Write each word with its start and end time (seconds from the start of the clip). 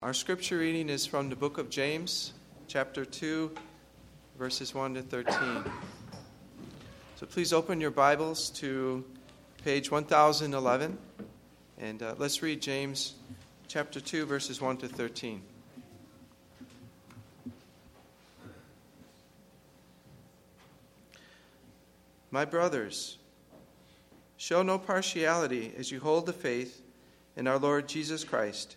Our 0.00 0.14
scripture 0.14 0.58
reading 0.58 0.90
is 0.90 1.06
from 1.06 1.28
the 1.28 1.34
book 1.34 1.58
of 1.58 1.70
James, 1.70 2.32
chapter 2.68 3.04
2, 3.04 3.50
verses 4.38 4.72
1 4.72 4.94
to 4.94 5.02
13. 5.02 5.34
So 7.16 7.26
please 7.26 7.52
open 7.52 7.80
your 7.80 7.90
Bibles 7.90 8.50
to 8.50 9.04
page 9.64 9.90
1011, 9.90 10.96
and 11.78 12.00
uh, 12.00 12.14
let's 12.16 12.40
read 12.42 12.62
James 12.62 13.14
chapter 13.66 13.98
2, 13.98 14.24
verses 14.24 14.60
1 14.60 14.76
to 14.76 14.88
13. 14.88 15.42
My 22.30 22.44
brothers, 22.44 23.18
show 24.36 24.62
no 24.62 24.78
partiality 24.78 25.72
as 25.76 25.90
you 25.90 25.98
hold 25.98 26.26
the 26.26 26.32
faith 26.32 26.82
in 27.36 27.48
our 27.48 27.58
Lord 27.58 27.88
Jesus 27.88 28.22
Christ 28.22 28.76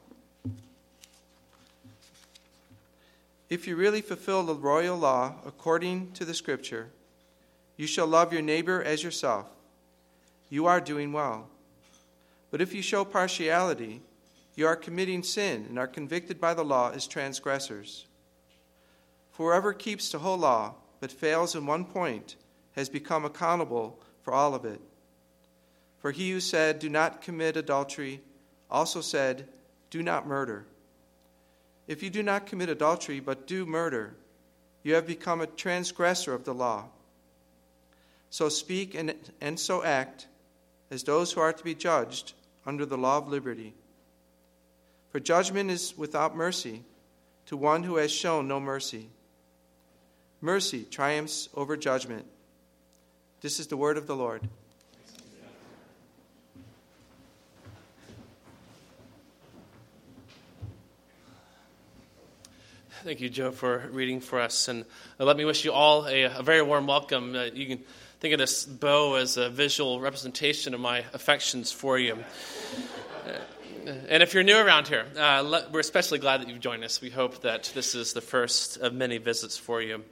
If 3.51 3.67
you 3.67 3.75
really 3.75 3.99
fulfill 3.99 4.43
the 4.43 4.55
royal 4.55 4.97
law 4.97 5.35
according 5.45 6.13
to 6.13 6.23
the 6.23 6.33
scripture, 6.33 6.87
you 7.75 7.85
shall 7.85 8.07
love 8.07 8.31
your 8.31 8.41
neighbor 8.41 8.81
as 8.81 9.03
yourself. 9.03 9.45
You 10.49 10.67
are 10.67 10.79
doing 10.79 11.11
well. 11.11 11.49
But 12.49 12.61
if 12.61 12.73
you 12.73 12.81
show 12.81 13.03
partiality, 13.03 14.03
you 14.55 14.67
are 14.67 14.77
committing 14.77 15.21
sin 15.21 15.65
and 15.67 15.77
are 15.77 15.85
convicted 15.85 16.39
by 16.39 16.53
the 16.53 16.63
law 16.63 16.91
as 16.91 17.07
transgressors. 17.07 18.05
For 19.31 19.51
whoever 19.51 19.73
keeps 19.73 20.09
the 20.09 20.19
whole 20.19 20.37
law 20.37 20.75
but 21.01 21.11
fails 21.11 21.53
in 21.53 21.65
one 21.65 21.83
point 21.83 22.37
has 22.77 22.87
become 22.87 23.25
accountable 23.25 23.99
for 24.23 24.33
all 24.33 24.55
of 24.55 24.63
it. 24.63 24.79
For 25.99 26.11
he 26.11 26.31
who 26.31 26.39
said, 26.39 26.79
Do 26.79 26.87
not 26.87 27.21
commit 27.21 27.57
adultery, 27.57 28.21
also 28.69 29.01
said, 29.01 29.49
Do 29.89 30.01
not 30.01 30.25
murder. 30.25 30.67
If 31.87 32.03
you 32.03 32.09
do 32.09 32.23
not 32.23 32.45
commit 32.45 32.69
adultery, 32.69 33.19
but 33.19 33.47
do 33.47 33.65
murder, 33.65 34.15
you 34.83 34.93
have 34.95 35.07
become 35.07 35.41
a 35.41 35.47
transgressor 35.47 36.33
of 36.33 36.45
the 36.45 36.53
law. 36.53 36.85
So 38.29 38.49
speak 38.49 38.95
and, 38.95 39.13
and 39.41 39.59
so 39.59 39.83
act 39.83 40.27
as 40.89 41.03
those 41.03 41.31
who 41.31 41.41
are 41.41 41.53
to 41.53 41.63
be 41.63 41.75
judged 41.75 42.33
under 42.65 42.85
the 42.85 42.97
law 42.97 43.17
of 43.17 43.27
liberty. 43.27 43.73
For 45.09 45.19
judgment 45.19 45.69
is 45.69 45.97
without 45.97 46.35
mercy 46.35 46.83
to 47.47 47.57
one 47.57 47.83
who 47.83 47.97
has 47.97 48.11
shown 48.11 48.47
no 48.47 48.59
mercy. 48.59 49.09
Mercy 50.39 50.85
triumphs 50.89 51.49
over 51.53 51.75
judgment. 51.75 52.25
This 53.41 53.59
is 53.59 53.67
the 53.67 53.77
word 53.77 53.97
of 53.97 54.07
the 54.07 54.15
Lord. 54.15 54.47
Thank 63.03 63.19
you, 63.19 63.29
Joe, 63.29 63.49
for 63.49 63.89
reading 63.91 64.19
for 64.19 64.39
us. 64.39 64.67
And 64.67 64.85
uh, 65.19 65.25
let 65.25 65.35
me 65.35 65.43
wish 65.43 65.65
you 65.65 65.71
all 65.71 66.05
a, 66.05 66.25
a 66.25 66.43
very 66.43 66.61
warm 66.61 66.85
welcome. 66.85 67.35
Uh, 67.35 67.45
you 67.45 67.65
can 67.65 67.83
think 68.19 68.31
of 68.31 68.37
this 68.37 68.63
bow 68.63 69.15
as 69.15 69.37
a 69.37 69.49
visual 69.49 69.99
representation 69.99 70.75
of 70.75 70.79
my 70.81 70.99
affections 71.11 71.71
for 71.71 71.97
you. 71.97 72.19
Uh, 73.25 73.89
and 74.07 74.21
if 74.21 74.35
you're 74.35 74.43
new 74.43 74.55
around 74.55 74.87
here, 74.87 75.07
uh, 75.17 75.41
let, 75.41 75.71
we're 75.71 75.79
especially 75.79 76.19
glad 76.19 76.41
that 76.41 76.49
you've 76.49 76.59
joined 76.59 76.83
us. 76.83 77.01
We 77.01 77.09
hope 77.09 77.41
that 77.41 77.71
this 77.73 77.95
is 77.95 78.13
the 78.13 78.21
first 78.21 78.77
of 78.77 78.93
many 78.93 79.17
visits 79.17 79.57
for 79.57 79.81
you. 79.81 80.03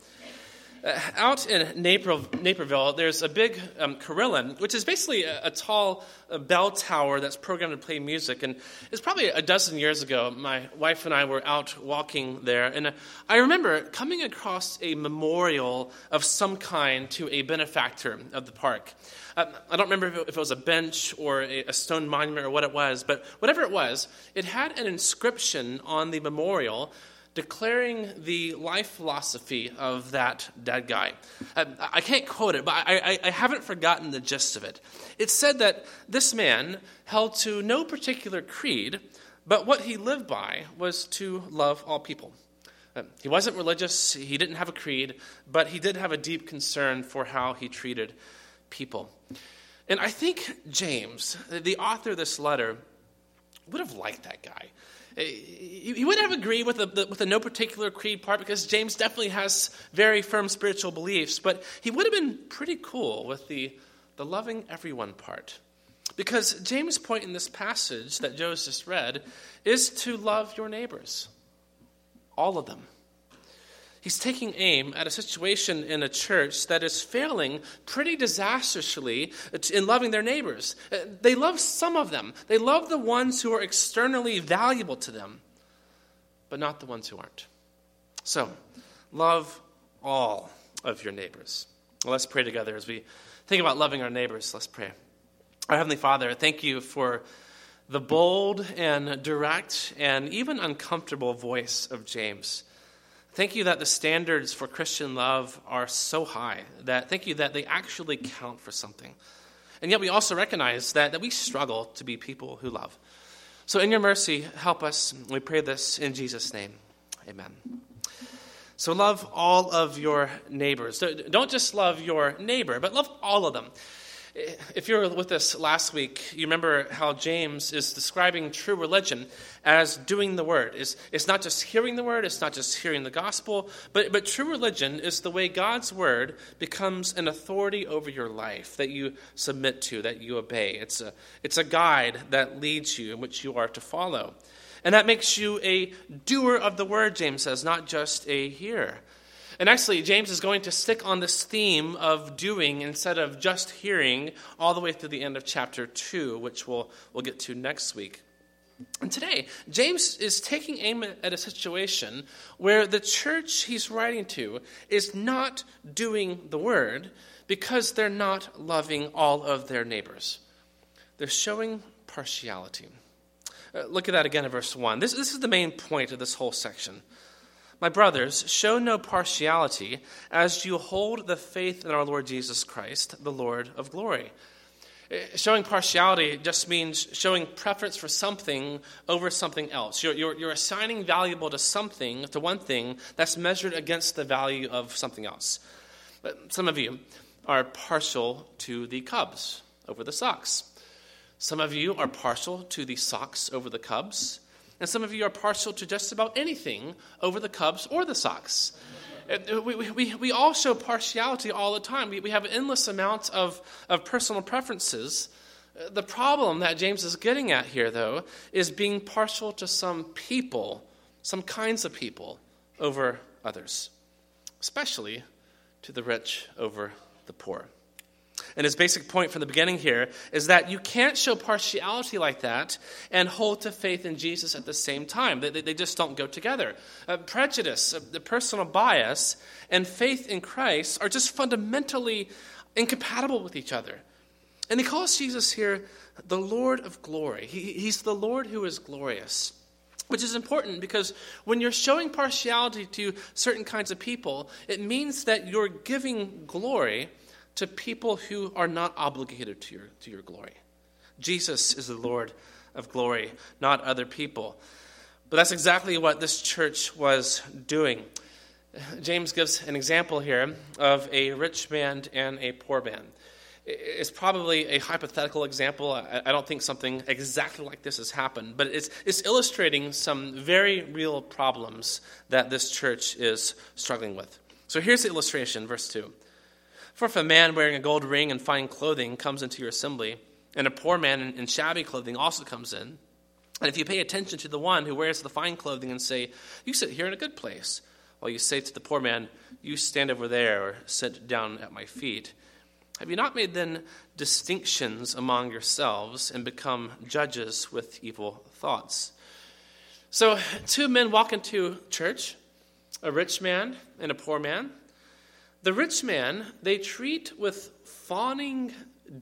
Uh, 0.83 0.99
out 1.15 1.47
in 1.47 1.81
Naperville, 1.81 2.93
there's 2.93 3.21
a 3.21 3.29
big 3.29 3.59
um, 3.79 3.95
carillon, 3.95 4.55
which 4.59 4.73
is 4.73 4.85
basically 4.85 5.23
a, 5.23 5.47
a 5.47 5.51
tall 5.51 6.05
a 6.29 6.39
bell 6.39 6.71
tower 6.71 7.19
that's 7.19 7.35
programmed 7.35 7.71
to 7.71 7.85
play 7.85 7.99
music. 7.99 8.43
And 8.43 8.55
it's 8.91 9.01
probably 9.01 9.29
a 9.29 9.41
dozen 9.41 9.77
years 9.77 10.03
ago, 10.03 10.31
my 10.35 10.69
wife 10.77 11.05
and 11.05 11.13
I 11.13 11.25
were 11.25 11.45
out 11.45 11.81
walking 11.83 12.41
there, 12.43 12.65
and 12.65 12.87
uh, 12.87 12.91
I 13.27 13.37
remember 13.37 13.81
coming 13.81 14.21
across 14.21 14.79
a 14.81 14.95
memorial 14.95 15.91
of 16.11 16.23
some 16.23 16.57
kind 16.57 17.09
to 17.11 17.29
a 17.29 17.41
benefactor 17.41 18.19
of 18.33 18.45
the 18.45 18.51
park. 18.51 18.93
Uh, 19.35 19.45
I 19.69 19.77
don't 19.77 19.87
remember 19.89 20.07
if 20.07 20.15
it, 20.15 20.29
if 20.29 20.37
it, 20.37 20.39
was 20.39 20.51
a 20.51 20.55
bench 20.55 21.13
or 21.17 21.41
a, 21.41 21.63
a 21.65 21.73
stone 21.73 22.07
monument 22.07 22.45
or 22.45 22.49
what 22.49 22.63
it 22.63 22.73
was, 22.73 23.03
but 23.03 23.25
whatever 23.39 23.61
it 23.61 23.71
was, 23.71 24.07
it 24.35 24.45
had 24.45 24.77
an 24.79 24.87
inscription 24.87 25.81
on 25.85 26.11
the 26.11 26.19
memorial 26.19 26.93
declaring 27.33 28.09
the 28.17 28.53
life 28.55 28.89
philosophy 28.89 29.71
of 29.77 30.11
that 30.11 30.49
dead 30.61 30.87
guy. 30.87 31.13
I, 31.55 31.61
um, 31.61 31.75
I 31.79 32.01
can't 32.01 32.27
quote 32.27 32.55
it, 32.55 32.65
but 32.65 32.73
I, 32.73 32.97
I, 32.97 33.19
I, 33.25 33.29
haven't 33.29 33.63
forgotten 33.63 34.11
the 34.11 34.19
gist 34.19 34.55
of 34.55 34.63
it. 34.63 34.81
It 35.17 35.29
said 35.29 35.59
that 35.59 35.85
this 36.07 36.33
man 36.33 36.77
held 37.05 37.35
to 37.37 37.61
no 37.61 37.85
particular 37.85 38.41
creed, 38.41 38.99
but 39.45 39.65
what 39.65 39.81
he 39.81 39.95
lived 39.97 40.27
by 40.27 40.63
was 40.77 41.05
to 41.05 41.43
love 41.49 41.83
all 41.85 41.99
people. 41.99 42.33
Um, 42.95 43.05
he 43.21 43.29
wasn't 43.29 43.55
religious, 43.55 44.13
he 44.13 44.37
didn't 44.37 44.55
have 44.55 44.69
a 44.69 44.73
creed, 44.73 45.15
but 45.49 45.67
he 45.67 45.79
did 45.79 45.97
have 45.97 46.11
a 46.11 46.17
deep 46.17 46.47
concern 46.47 47.03
for 47.03 47.25
how 47.25 47.53
he 47.53 47.69
treated 47.69 48.13
people. 48.69 49.11
And 49.87 49.99
I 49.99 50.09
think 50.09 50.57
James, 50.69 51.37
the 51.49 51.77
author 51.77 52.11
of 52.11 52.17
this 52.17 52.39
letter, 52.39 52.77
would 53.67 53.79
have 53.79 53.93
liked 53.93 54.23
that 54.23 54.41
guy. 54.43 54.69
He 55.15 56.05
wouldn't 56.05 56.29
have 56.29 56.39
agreed 56.39 56.65
with 56.65 56.77
the, 56.77 56.85
the, 56.85 57.07
with 57.07 57.19
the 57.19 57.25
no 57.25 57.39
particular 57.39 57.91
creed 57.91 58.21
part 58.21 58.39
because 58.39 58.65
James 58.67 58.95
definitely 58.95 59.29
has 59.29 59.69
very 59.93 60.21
firm 60.21 60.47
spiritual 60.49 60.91
beliefs, 60.91 61.39
but 61.39 61.63
he 61.81 61.91
would 61.91 62.05
have 62.05 62.13
been 62.13 62.37
pretty 62.49 62.77
cool 62.81 63.27
with 63.27 63.47
the, 63.47 63.75
the 64.15 64.25
loving 64.25 64.65
everyone 64.69 65.13
part. 65.13 65.59
Because 66.15 66.53
James' 66.61 66.97
point 66.97 67.23
in 67.23 67.33
this 67.33 67.49
passage 67.49 68.19
that 68.19 68.35
Joe's 68.35 68.65
just 68.65 68.87
read 68.87 69.23
is 69.65 69.89
to 70.01 70.17
love 70.17 70.55
your 70.57 70.69
neighbors, 70.69 71.27
all 72.37 72.57
of 72.57 72.65
them. 72.65 72.87
He's 74.01 74.17
taking 74.17 74.53
aim 74.55 74.93
at 74.95 75.07
a 75.07 75.11
situation 75.11 75.83
in 75.83 76.03
a 76.03 76.09
church 76.09 76.67
that 76.67 76.83
is 76.83 77.01
failing 77.01 77.59
pretty 77.85 78.15
disastrously 78.15 79.33
in 79.73 79.85
loving 79.85 80.11
their 80.11 80.21
neighbors. 80.21 80.77
Uh, 80.91 80.97
they 81.21 81.35
love 81.35 81.59
some 81.59 81.97
of 81.97 82.09
them, 82.09 82.33
they 82.47 82.57
love 82.57 82.89
the 82.89 82.97
ones 82.97 83.41
who 83.41 83.51
are 83.53 83.61
externally 83.61 84.39
valuable 84.39 84.95
to 84.97 85.11
them, 85.11 85.41
but 86.47 86.59
not 86.59 86.79
the 86.79 86.85
ones 86.85 87.09
who 87.09 87.17
aren't. 87.17 87.47
So, 88.23 88.49
love 89.11 89.59
all 90.01 90.49
of 90.83 91.03
your 91.03 91.13
neighbors. 91.13 91.67
Well, 92.05 92.13
let's 92.13 92.25
pray 92.25 92.43
together 92.43 92.75
as 92.75 92.87
we 92.87 93.03
think 93.47 93.59
about 93.59 93.77
loving 93.77 94.01
our 94.01 94.09
neighbors. 94.09 94.53
Let's 94.53 94.67
pray. 94.67 94.91
Our 95.67 95.75
Heavenly 95.75 95.97
Father, 95.97 96.33
thank 96.33 96.63
you 96.63 96.79
for 96.79 97.23
the 97.89 97.99
bold 97.99 98.65
and 98.77 99.21
direct 99.21 99.93
and 99.97 100.29
even 100.29 100.59
uncomfortable 100.59 101.33
voice 101.33 101.87
of 101.87 102.05
James. 102.05 102.63
Thank 103.33 103.55
you 103.55 103.65
that 103.65 103.79
the 103.79 103.85
standards 103.85 104.53
for 104.53 104.67
Christian 104.67 105.15
love 105.15 105.59
are 105.67 105.87
so 105.87 106.25
high. 106.25 106.63
That 106.85 107.09
thank 107.09 107.27
you 107.27 107.35
that 107.35 107.53
they 107.53 107.65
actually 107.65 108.17
count 108.17 108.59
for 108.59 108.71
something. 108.71 109.13
And 109.81 109.91
yet 109.91 109.99
we 109.99 110.09
also 110.09 110.35
recognize 110.35 110.93
that, 110.93 111.13
that 111.13 111.21
we 111.21 111.29
struggle 111.29 111.85
to 111.95 112.03
be 112.03 112.17
people 112.17 112.57
who 112.57 112.69
love. 112.69 112.97
So 113.65 113.79
in 113.79 113.91
your 113.91 113.99
mercy, 113.99 114.41
help 114.55 114.83
us. 114.83 115.13
We 115.29 115.39
pray 115.39 115.61
this 115.61 115.99
in 115.99 116.13
Jesus' 116.13 116.53
name. 116.53 116.73
Amen. 117.29 117.55
So 118.77 118.93
love 118.93 119.29
all 119.33 119.71
of 119.71 119.99
your 119.99 120.29
neighbors. 120.49 121.03
Don't 121.29 121.51
just 121.51 121.73
love 121.73 122.01
your 122.01 122.35
neighbor, 122.39 122.79
but 122.79 122.93
love 122.93 123.09
all 123.21 123.45
of 123.45 123.53
them. 123.53 123.67
If 124.75 124.87
you 124.87 124.95
were 124.95 125.09
with 125.09 125.31
us 125.31 125.57
last 125.57 125.93
week, 125.93 126.33
you 126.35 126.45
remember 126.45 126.87
how 126.91 127.13
James 127.13 127.73
is 127.73 127.93
describing 127.93 128.51
true 128.51 128.75
religion 128.75 129.25
as 129.65 129.97
doing 129.97 130.35
the 130.35 130.43
word. 130.43 130.73
It's, 130.75 130.95
it's 131.11 131.27
not 131.27 131.41
just 131.41 131.63
hearing 131.63 131.95
the 131.95 132.03
word, 132.03 132.25
it's 132.25 132.41
not 132.41 132.53
just 132.53 132.77
hearing 132.77 133.03
the 133.03 133.11
gospel, 133.11 133.69
but, 133.93 134.11
but 134.11 134.25
true 134.25 134.49
religion 134.49 134.99
is 134.99 135.21
the 135.21 135.31
way 135.31 135.47
God's 135.49 135.91
word 135.91 136.35
becomes 136.57 137.13
an 137.13 137.27
authority 137.27 137.85
over 137.85 138.09
your 138.09 138.29
life 138.29 138.77
that 138.77 138.89
you 138.89 139.13
submit 139.35 139.81
to, 139.83 140.01
that 140.01 140.21
you 140.21 140.37
obey. 140.37 140.71
It's 140.71 141.01
a, 141.01 141.13
it's 141.43 141.57
a 141.57 141.63
guide 141.63 142.19
that 142.29 142.59
leads 142.61 142.97
you 142.97 143.13
in 143.13 143.19
which 143.19 143.43
you 143.43 143.55
are 143.55 143.67
to 143.67 143.81
follow. 143.81 144.35
And 144.83 144.95
that 144.95 145.05
makes 145.05 145.37
you 145.37 145.59
a 145.61 145.91
doer 146.25 146.55
of 146.55 146.77
the 146.77 146.85
word, 146.85 147.15
James 147.15 147.41
says, 147.41 147.63
not 147.63 147.85
just 147.85 148.27
a 148.29 148.49
hearer. 148.49 148.99
And 149.59 149.67
actually, 149.67 150.01
James 150.03 150.29
is 150.29 150.39
going 150.39 150.61
to 150.61 150.71
stick 150.71 151.05
on 151.05 151.19
this 151.19 151.43
theme 151.43 151.97
of 151.97 152.37
doing 152.37 152.81
instead 152.81 153.17
of 153.17 153.41
just 153.41 153.69
hearing 153.71 154.31
all 154.57 154.73
the 154.73 154.79
way 154.79 154.93
through 154.93 155.09
the 155.09 155.21
end 155.21 155.35
of 155.35 155.43
chapter 155.43 155.85
2, 155.85 156.37
which 156.37 156.65
we'll, 156.65 156.89
we'll 157.11 157.23
get 157.23 157.39
to 157.41 157.55
next 157.55 157.93
week. 157.93 158.21
And 159.01 159.11
today, 159.11 159.47
James 159.69 160.15
is 160.17 160.39
taking 160.39 160.77
aim 160.77 161.03
at 161.03 161.33
a 161.33 161.37
situation 161.37 162.23
where 162.57 162.87
the 162.87 163.01
church 163.01 163.63
he's 163.63 163.91
writing 163.91 164.23
to 164.25 164.61
is 164.87 165.13
not 165.13 165.65
doing 165.93 166.39
the 166.49 166.57
word 166.57 167.11
because 167.47 167.91
they're 167.91 168.07
not 168.07 168.61
loving 168.61 169.07
all 169.13 169.43
of 169.43 169.67
their 169.67 169.83
neighbors. 169.83 170.39
They're 171.17 171.27
showing 171.27 171.83
partiality. 172.07 172.87
Uh, 173.75 173.87
look 173.87 174.07
at 174.07 174.13
that 174.13 174.25
again 174.25 174.45
in 174.45 174.51
verse 174.51 174.73
1. 174.73 174.99
This, 174.99 175.13
this 175.13 175.33
is 175.33 175.41
the 175.41 175.49
main 175.49 175.71
point 175.71 176.13
of 176.13 176.19
this 176.19 176.35
whole 176.35 176.53
section. 176.53 177.01
My 177.81 177.89
brothers, 177.89 178.43
show 178.51 178.77
no 178.77 178.97
partiality 178.97 179.99
as 180.29 180.65
you 180.65 180.77
hold 180.77 181.27
the 181.27 181.37
faith 181.37 181.85
in 181.85 181.91
our 181.91 182.03
Lord 182.03 182.27
Jesus 182.27 182.65
Christ, 182.65 183.23
the 183.23 183.31
Lord 183.31 183.69
of 183.77 183.89
glory. 183.91 184.33
Eh, 185.09 185.25
showing 185.35 185.63
partiality 185.63 186.37
just 186.37 186.67
means 186.67 187.07
showing 187.13 187.47
preference 187.55 187.95
for 187.95 188.09
something 188.09 188.81
over 189.07 189.29
something 189.29 189.71
else. 189.71 190.03
You're, 190.03 190.13
you're, 190.13 190.37
you're, 190.37 190.51
assigning 190.51 191.05
valuable 191.05 191.49
to 191.49 191.57
something, 191.57 192.25
to 192.25 192.39
one 192.41 192.59
thing, 192.59 192.97
that's 193.15 193.37
measured 193.37 193.73
against 193.73 194.17
the 194.17 194.25
value 194.25 194.67
of 194.69 194.95
something 194.95 195.25
else. 195.25 195.59
But 196.21 196.51
some 196.51 196.67
of 196.67 196.77
you 196.77 196.99
are 197.45 197.63
partial 197.63 198.49
to 198.59 198.87
the 198.87 199.01
Cubs 199.01 199.61
over 199.87 200.03
the 200.03 200.11
Sox. 200.11 200.63
Some 201.37 201.61
of 201.61 201.73
you 201.73 201.95
are 201.95 202.09
partial 202.09 202.63
to 202.63 202.83
the 202.83 202.97
Sox 202.97 203.49
over 203.53 203.69
the 203.69 203.79
Cubs 203.79 204.41
and 204.79 204.89
some 204.89 205.03
of 205.03 205.13
you 205.13 205.25
are 205.25 205.29
partial 205.29 205.73
to 205.73 205.85
just 205.85 206.11
about 206.11 206.37
anything 206.37 206.95
over 207.21 207.39
the 207.39 207.49
Cubs 207.49 207.87
or 207.87 208.05
the 208.05 208.15
Sox. 208.15 208.71
Uh, 209.29 209.61
we, 209.61 209.75
we, 209.91 210.15
we 210.15 210.31
all 210.31 210.53
show 210.53 210.73
partiality 210.73 211.51
all 211.51 211.73
the 211.73 211.79
time. 211.79 212.09
We, 212.09 212.19
we 212.19 212.31
have 212.31 212.45
endless 212.45 212.87
amounts 212.87 213.29
of, 213.29 213.61
of 213.87 214.05
personal 214.05 214.41
preferences. 214.41 215.29
Uh, 215.79 215.89
the 215.89 216.03
problem 216.03 216.59
that 216.59 216.77
James 216.77 217.03
is 217.03 217.15
getting 217.15 217.51
at 217.51 217.65
here, 217.65 217.91
though, 217.91 218.23
is 218.51 218.71
being 218.71 218.99
partial 219.01 219.51
to 219.53 219.67
some 219.67 220.03
people, 220.03 220.83
some 221.21 221.43
kinds 221.43 221.85
of 221.85 221.93
people, 221.93 222.39
over 222.79 223.19
others, 223.45 223.89
especially 224.61 225.23
to 225.83 225.91
the 225.91 226.01
rich 226.01 226.47
over 226.57 226.93
the 227.27 227.33
poor. 227.33 227.67
And 228.59 228.65
his 228.65 228.75
basic 228.75 229.07
point 229.07 229.31
from 229.31 229.39
the 229.39 229.45
beginning 229.45 229.77
here 229.77 230.09
is 230.33 230.47
that 230.47 230.69
you 230.69 230.79
can't 230.79 231.17
show 231.17 231.33
partiality 231.33 232.17
like 232.17 232.41
that 232.41 232.77
and 233.09 233.29
hold 233.29 233.61
to 233.61 233.71
faith 233.71 234.05
in 234.05 234.17
Jesus 234.17 234.53
at 234.53 234.65
the 234.65 234.73
same 234.73 235.05
time. 235.05 235.39
They, 235.39 235.49
they 235.49 235.73
just 235.73 235.95
don't 235.95 236.17
go 236.17 236.27
together. 236.27 236.75
Uh, 237.07 237.15
prejudice, 237.15 237.93
uh, 237.93 238.01
the 238.11 238.19
personal 238.19 238.65
bias, 238.65 239.37
and 239.69 239.87
faith 239.87 240.27
in 240.27 240.41
Christ 240.41 241.01
are 241.01 241.07
just 241.07 241.33
fundamentally 241.33 242.27
incompatible 242.75 243.41
with 243.41 243.55
each 243.55 243.71
other. 243.71 243.97
And 244.69 244.77
he 244.77 244.85
calls 244.85 245.17
Jesus 245.17 245.53
here 245.53 245.85
the 246.27 246.37
Lord 246.37 246.81
of 246.81 247.01
glory. 247.01 247.45
He, 247.45 247.71
he's 247.71 248.01
the 248.01 248.13
Lord 248.13 248.45
who 248.47 248.65
is 248.65 248.77
glorious. 248.77 249.53
Which 250.09 250.21
is 250.21 250.35
important 250.35 250.81
because 250.81 251.13
when 251.45 251.61
you're 251.61 251.71
showing 251.71 252.09
partiality 252.09 252.87
to 252.87 253.13
certain 253.35 253.63
kinds 253.63 253.89
of 253.89 253.99
people, 253.99 254.49
it 254.67 254.81
means 254.81 255.23
that 255.23 255.47
you're 255.47 255.69
giving 255.69 256.43
glory 256.45 257.07
to 257.55 257.67
people 257.67 258.17
who 258.17 258.53
are 258.55 258.67
not 258.67 258.93
obligated 258.97 259.61
to 259.61 259.75
your, 259.75 259.89
to 260.01 260.11
your 260.11 260.21
glory. 260.21 260.53
Jesus 261.19 261.73
is 261.73 261.87
the 261.87 261.97
Lord 261.97 262.31
of 262.75 262.89
glory, 262.89 263.31
not 263.59 263.81
other 263.81 264.05
people. 264.05 264.57
But 265.29 265.37
that's 265.37 265.51
exactly 265.51 265.97
what 265.97 266.19
this 266.19 266.41
church 266.41 266.95
was 266.95 267.41
doing. 267.67 268.03
James 269.01 269.31
gives 269.31 269.67
an 269.67 269.75
example 269.75 270.19
here 270.19 270.55
of 270.77 271.09
a 271.11 271.33
rich 271.33 271.69
man 271.69 272.03
and 272.13 272.39
a 272.39 272.51
poor 272.53 272.81
man. 272.81 273.01
It's 273.65 274.09
probably 274.09 274.67
a 274.67 274.79
hypothetical 274.79 275.43
example. 275.43 275.91
I 275.91 276.31
don't 276.31 276.47
think 276.47 276.63
something 276.63 277.03
exactly 277.07 277.65
like 277.65 277.83
this 277.83 277.97
has 277.97 278.09
happened, 278.09 278.55
but 278.57 278.67
it's, 278.67 278.89
it's 279.05 279.23
illustrating 279.25 279.91
some 279.91 280.33
very 280.33 280.81
real 280.83 281.21
problems 281.21 282.01
that 282.29 282.49
this 282.49 282.71
church 282.71 283.15
is 283.17 283.53
struggling 283.75 284.15
with. 284.15 284.39
So 284.67 284.81
here's 284.81 285.03
the 285.03 285.09
illustration, 285.09 285.67
verse 285.67 285.87
2. 285.89 286.11
For 286.99 287.05
if 287.05 287.15
a 287.15 287.23
man 287.23 287.55
wearing 287.55 287.75
a 287.75 287.79
gold 287.79 288.03
ring 288.03 288.29
and 288.29 288.41
fine 288.41 288.67
clothing 288.67 289.15
comes 289.15 289.41
into 289.41 289.61
your 289.61 289.69
assembly, 289.69 290.17
and 290.53 290.67
a 290.67 290.69
poor 290.69 290.97
man 290.97 291.21
in, 291.21 291.45
shabby 291.45 291.85
clothing 291.85 292.17
also 292.17 292.43
comes 292.43 292.73
in, 292.73 292.97
and 293.61 293.69
if 293.69 293.77
you 293.77 293.85
pay 293.85 294.01
attention 294.01 294.37
to 294.39 294.49
the 294.49 294.59
one 294.59 294.85
who 294.85 294.93
wears 294.93 295.21
the 295.21 295.29
fine 295.29 295.55
clothing 295.55 295.91
and 295.91 296.01
say, 296.01 296.31
You 296.65 296.73
sit 296.73 296.89
here 296.89 297.07
in 297.07 297.13
a 297.13 297.15
good 297.15 297.37
place, 297.37 297.79
while 298.19 298.29
you 298.29 298.37
say 298.37 298.59
to 298.59 298.73
the 298.73 298.81
poor 298.81 298.99
man, 298.99 299.29
You 299.61 299.77
stand 299.77 300.11
over 300.11 300.27
there 300.27 300.61
or 300.61 300.75
sit 300.87 301.25
down 301.25 301.59
at 301.59 301.71
my 301.71 301.85
feet, 301.85 302.33
have 302.99 303.09
you 303.09 303.15
not 303.15 303.33
made 303.33 303.53
then 303.53 303.83
distinctions 304.17 305.15
among 305.15 305.51
yourselves 305.51 306.29
and 306.29 306.43
become 306.43 306.91
judges 307.07 307.71
with 307.71 308.03
evil 308.03 308.43
thoughts? 308.55 309.13
So, 310.11 310.37
two 310.67 310.89
men 310.89 311.11
walk 311.11 311.31
into 311.31 311.77
church 311.89 312.35
a 313.01 313.09
rich 313.09 313.39
man 313.39 313.77
and 314.01 314.11
a 314.11 314.15
poor 314.15 314.37
man. 314.37 314.71
The 315.63 315.73
rich 315.73 316.03
man, 316.03 316.45
they 316.61 316.77
treat 316.77 317.37
with 317.37 317.71
fawning 317.83 318.73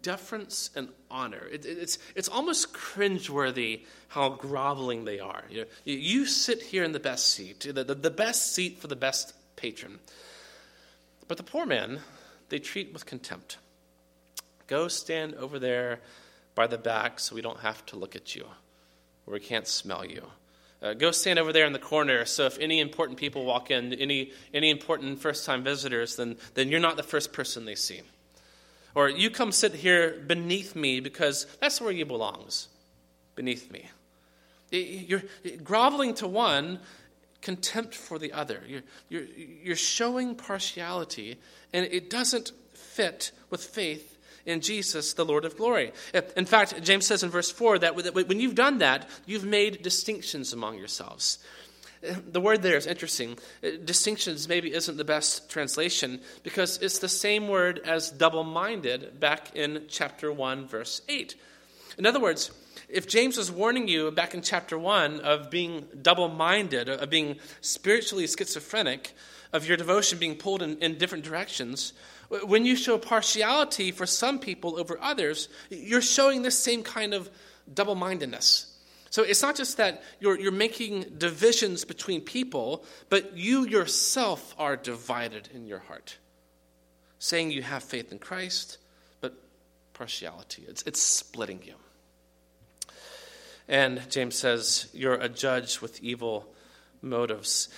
deference 0.02 0.70
and 0.76 0.90
honor. 1.10 1.48
It, 1.52 1.66
it's, 1.66 1.98
it's 2.16 2.28
almost 2.28 2.74
cringeworthy 2.74 3.86
how 4.10 4.30
groveling 4.30 5.06
they 5.06 5.20
are. 5.20 5.44
You, 5.50 5.66
you 5.86 6.26
sit 6.26 6.62
here 6.62 6.84
in 6.84 6.92
the 6.92 7.00
best 7.00 7.34
seat, 7.34 7.62
the, 7.62 7.84
the, 7.84 7.96
the 7.96 8.12
best 8.12 8.54
seat 8.54 8.80
for 8.80 8.88
the 8.88 8.96
best 8.96 9.34
patron. 9.56 10.00
But 11.28 11.38
the 11.38 11.44
poor 11.44 11.66
man, 11.66 12.00
they 12.50 12.60
treat 12.60 12.94
with 12.94 13.06
contempt. 13.06 13.58
Go 14.68 14.88
stand 14.88 15.36
over 15.36 15.60
there 15.60 16.02
by 16.56 16.68
the 16.68 16.78
back 16.78 17.20
so 17.20 17.36
we 17.36 17.42
don't 17.42 17.60
have 17.60 17.86
to 17.88 17.96
look 17.96 18.16
at 18.16 18.36
you, 18.36 18.46
or 19.26 19.34
we 19.34 19.40
can't 19.40 19.68
smell 19.68 20.06
you. 20.06 20.24
Uh, 20.82 20.94
go 20.94 21.10
stand 21.12 21.40
over 21.40 21.52
there 21.52 21.66
in 21.66 21.74
the 21.74 21.80
corner 21.80 22.24
so 22.26 22.46
if 22.46 22.60
any 22.60 22.80
important 22.80 23.18
people 23.18 23.46
walk 23.46 23.72
in, 23.72 23.94
any, 23.94 24.32
any 24.54 24.70
important 24.70 25.20
first 25.20 25.46
time 25.46 25.64
visitors, 25.64 26.16
then, 26.16 26.38
then 26.54 26.70
you're 26.70 26.80
not 26.80 26.98
the 26.98 27.04
first 27.04 27.34
person 27.34 27.66
they 27.66 27.76
see. 27.76 28.02
Or 28.94 29.10
you 29.10 29.30
come 29.30 29.52
sit 29.52 29.74
here 29.74 30.24
beneath 30.26 30.76
me 30.76 31.00
because 31.00 31.46
that's 31.60 31.82
where 31.82 31.92
you 31.92 32.06
belongs, 32.06 32.68
beneath 33.36 33.72
me. 33.72 33.90
You're 34.72 35.24
groveling 35.64 36.14
to 36.16 36.28
one, 36.28 36.80
contempt 37.42 37.96
for 37.96 38.20
the 38.20 38.34
other. 38.34 38.62
You're, 38.68 38.82
you're, 39.10 39.26
you're 39.64 39.76
showing 39.76 40.36
partiality, 40.36 41.40
and 41.74 41.86
it 41.86 42.10
doesn't 42.10 42.52
fit 42.74 43.32
with 43.50 43.64
faith 43.64 44.17
in 44.48 44.62
Jesus, 44.62 45.14
the 45.14 45.26
Lord 45.26 45.46
of 45.46 45.58
glory. 45.58 45.92
In 46.36 46.46
fact, 46.46 46.82
James 46.82 47.06
says 47.06 47.22
in 47.22 47.30
verse 47.30 47.52
4 47.52 47.80
that 47.80 47.96
when 47.96 48.40
you've 48.40 48.56
done 48.56 48.80
that, 48.80 49.08
you've 49.26 49.46
made 49.46 49.84
distinctions 49.84 50.54
among 50.54 50.78
yourselves. 50.78 51.38
The 52.02 52.42
word 52.42 52.62
there 52.62 52.78
is 52.78 52.86
interesting. 52.86 53.38
Uh, 53.64 53.70
distinctions 53.84 54.48
maybe 54.48 54.72
isn't 54.72 54.98
the 54.98 55.04
best 55.04 55.50
translation 55.50 56.22
because 56.44 56.78
it's 56.78 57.00
the 57.00 57.10
same 57.10 57.48
word 57.48 57.82
as 57.84 58.12
double 58.12 58.44
minded 58.44 59.20
back 59.20 59.56
in 59.56 59.86
chapter 59.90 60.32
1, 60.32 60.68
verse 60.68 61.02
8. 61.10 61.36
In 61.98 62.06
other 62.06 62.20
words, 62.20 62.52
if 62.88 63.08
James 63.08 63.36
was 63.36 63.52
warning 63.52 63.88
you 63.88 64.12
back 64.12 64.36
in 64.36 64.44
chapter 64.44 64.78
1 64.78 65.22
of 65.22 65.50
being 65.50 65.88
double 66.00 66.30
minded, 66.30 66.88
of 66.88 67.10
being 67.10 67.38
spiritually 67.62 68.28
schizophrenic, 68.28 69.16
of 69.54 69.68
your 69.68 69.78
devotion 69.78 70.18
being 70.18 70.36
pulled 70.36 70.62
in, 70.62 70.78
in 70.80 70.98
different 70.98 71.24
directions, 71.24 71.94
when 72.30 72.66
you 72.66 72.76
show 72.76 72.98
partiality 72.98 73.92
for 73.92 74.06
some 74.06 74.40
people 74.40 74.80
over 74.80 75.00
others, 75.02 75.50
you're 75.70 76.02
showing 76.02 76.42
this 76.42 76.58
same 76.58 76.84
kind 76.84 77.14
of 77.14 77.30
double 77.74 77.96
mindedness. 77.96 78.74
So 79.10 79.24
it's 79.24 79.42
not 79.42 79.56
just 79.56 79.78
that 79.78 80.04
you're, 80.20 80.38
you're 80.38 80.52
making 80.52 81.16
divisions 81.18 81.86
between 81.86 82.22
people, 82.22 82.84
but 83.10 83.38
you 83.38 83.66
yourself 83.66 84.54
are 84.60 84.76
divided 84.76 85.50
in 85.54 85.66
your 85.66 85.80
heart. 85.80 86.18
Saying 87.20 87.52
you 87.52 87.64
have 87.64 87.84
faith 87.84 88.12
in 88.12 88.20
Christ, 88.20 88.78
but 89.22 89.34
partiality. 89.94 90.66
It's, 90.68 90.84
it's 90.84 91.02
splitting 91.02 91.62
you. 91.64 91.74
And 93.68 94.08
James 94.10 94.36
says, 94.36 94.90
You're 94.94 95.16
a 95.16 95.30
judge 95.30 95.82
with 95.82 96.02
evil 96.04 96.54
motives. 97.02 97.70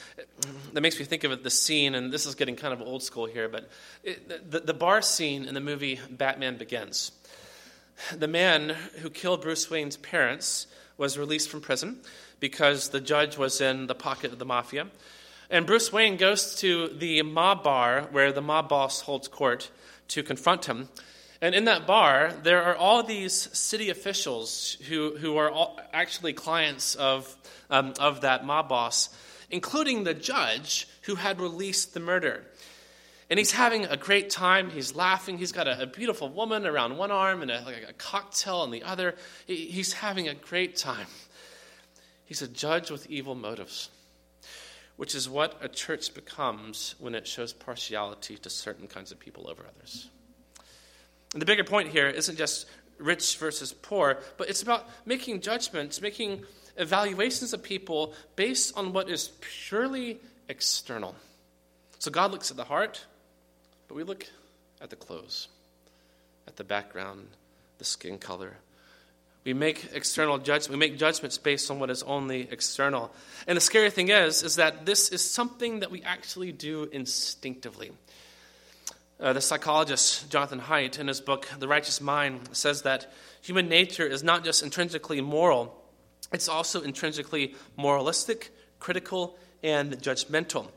That 0.73 0.81
makes 0.81 0.99
me 0.99 1.05
think 1.05 1.23
of 1.23 1.43
the 1.43 1.49
scene, 1.49 1.95
and 1.95 2.11
this 2.11 2.25
is 2.25 2.35
getting 2.35 2.55
kind 2.55 2.73
of 2.73 2.81
old 2.81 3.03
school 3.03 3.25
here, 3.25 3.49
but 3.49 3.69
it, 4.03 4.51
the, 4.51 4.59
the 4.59 4.73
bar 4.73 5.01
scene 5.01 5.45
in 5.45 5.53
the 5.53 5.61
movie 5.61 5.99
Batman 6.09 6.57
Begins. 6.57 7.11
The 8.15 8.27
man 8.27 8.69
who 9.01 9.09
killed 9.09 9.41
Bruce 9.41 9.69
Wayne's 9.69 9.97
parents 9.97 10.67
was 10.97 11.17
released 11.17 11.49
from 11.49 11.61
prison 11.61 11.99
because 12.39 12.89
the 12.89 13.01
judge 13.01 13.38
was 13.38 13.61
in 13.61 13.88
the 13.88 13.95
pocket 13.95 14.31
of 14.31 14.39
the 14.39 14.45
mafia. 14.45 14.88
And 15.49 15.65
Bruce 15.65 15.91
Wayne 15.91 16.17
goes 16.17 16.55
to 16.57 16.89
the 16.89 17.21
mob 17.23 17.63
bar 17.63 18.07
where 18.11 18.31
the 18.31 18.41
mob 18.41 18.69
boss 18.69 19.01
holds 19.01 19.27
court 19.27 19.69
to 20.09 20.23
confront 20.23 20.65
him. 20.65 20.89
And 21.41 21.55
in 21.55 21.65
that 21.65 21.88
bar, 21.88 22.34
there 22.43 22.63
are 22.63 22.75
all 22.75 23.01
these 23.01 23.34
city 23.58 23.89
officials 23.89 24.77
who, 24.89 25.15
who 25.17 25.38
are 25.38 25.50
all 25.50 25.79
actually 25.93 26.34
clients 26.34 26.96
of, 26.96 27.34
um, 27.69 27.93
of 28.00 28.22
that 28.22 28.46
mob 28.46 28.67
boss, 28.67 29.10
including 29.50 30.03
the 30.03 30.13
judge 30.13 30.88
who 31.03 31.15
had 31.15 31.39
released 31.39 31.93
the 31.93 32.01
murder. 32.01 32.43
And 33.29 33.39
he's 33.39 33.51
having 33.51 33.86
a 33.86 33.96
great 33.96 34.29
time. 34.29 34.69
He's 34.69 34.96
laughing. 34.96 35.38
He's 35.38 35.51
got 35.53 35.67
a, 35.67 35.84
a 35.84 35.86
beautiful 35.86 36.27
woman 36.29 36.65
around 36.65 36.98
one 36.98 37.12
arm 37.12 37.41
and 37.41 37.51
a, 37.51 37.62
like 37.62 37.86
a 37.88 37.93
cocktail 37.93 38.58
on 38.58 38.72
the 38.72 38.84
other. 38.84 39.15
He, 39.46 39.67
he's 39.67 39.93
having 39.93 40.27
a 40.27 40.34
great 40.34 40.75
time. 40.75 41.08
He's 42.25 42.41
a 42.41 42.48
judge 42.48 42.91
with 42.91 43.10
evil 43.10 43.34
motives, 43.34 43.89
which 44.98 45.15
is 45.15 45.29
what 45.29 45.58
a 45.62 45.69
church 45.69 46.13
becomes 46.13 46.96
when 47.00 47.15
it 47.15 47.25
shows 47.25 47.53
partiality 47.53 48.38
to 48.38 48.50
certain 48.50 48.88
kinds 48.88 49.12
of 49.12 49.19
people 49.19 49.50
over 49.50 49.63
others. 49.63 50.10
And 51.33 51.41
the 51.41 51.45
bigger 51.45 51.63
point 51.63 51.89
here 51.89 52.07
isn't 52.07 52.38
just 52.38 52.67
rich 52.98 53.38
versus 53.38 53.74
poor, 53.74 54.19
but 54.38 54.50
it's 54.50 54.62
about 54.62 54.88
making 55.05 55.41
judgments, 55.41 56.01
making 56.01 56.43
evaluations 56.77 57.53
of 57.53 57.62
people 57.62 58.13
based 58.36 58.75
on 58.77 58.93
what 58.93 59.09
is 59.09 59.31
purely 59.41 60.19
external. 60.48 61.15
So 62.00 62.12
God 62.12 62.31
looks 62.31 62.51
at 62.51 62.57
the 62.57 62.63
heart, 62.63 63.05
but 63.88 63.95
we 63.95 64.03
look 64.03 64.25
at 64.81 64.89
the 64.89 64.95
clothes, 64.95 65.48
at 66.48 66.55
the 66.55 66.63
background, 66.63 67.27
the 67.77 67.86
skin 67.86 68.17
color. 68.17 68.55
We 69.43 69.53
make 69.53 69.89
external 69.93 70.38
judgments. 70.38 70.69
We 70.69 70.75
make 70.75 70.98
judgments 70.98 71.38
based 71.38 71.71
on 71.71 71.79
what 71.79 71.89
is 71.89 72.03
only 72.03 72.48
external. 72.51 73.12
And 73.48 73.55
the 73.55 73.62
scary 73.62 73.89
thing 73.89 74.09
is, 74.09 74.43
is 74.43 74.57
that 74.57 74.86
this 74.86 75.09
is 75.09 75.21
something 75.24 75.79
that 75.79 75.91
we 75.91 76.03
actually 76.03 76.51
do 76.51 76.89
instinctively. 76.91 77.91
Uh, 79.21 79.33
the 79.33 79.41
psychologist 79.41 80.31
Jonathan 80.31 80.61
Haidt, 80.61 80.97
in 80.97 81.09
his 81.09 81.19
book 81.19 81.49
The 81.59 81.67
Righteous 81.67 81.99
Mind, 81.99 82.39
says 82.53 82.83
that 82.83 83.11
human 83.41 83.67
nature 83.67 84.07
is 84.07 84.23
not 84.23 84.45
just 84.45 84.63
intrinsically 84.63 85.19
moral, 85.19 85.75
it's 86.31 86.47
also 86.47 86.81
intrinsically 86.81 87.53
moralistic, 87.75 88.51
critical, 88.79 89.38
and 89.61 89.97
judgmental. 90.01 90.69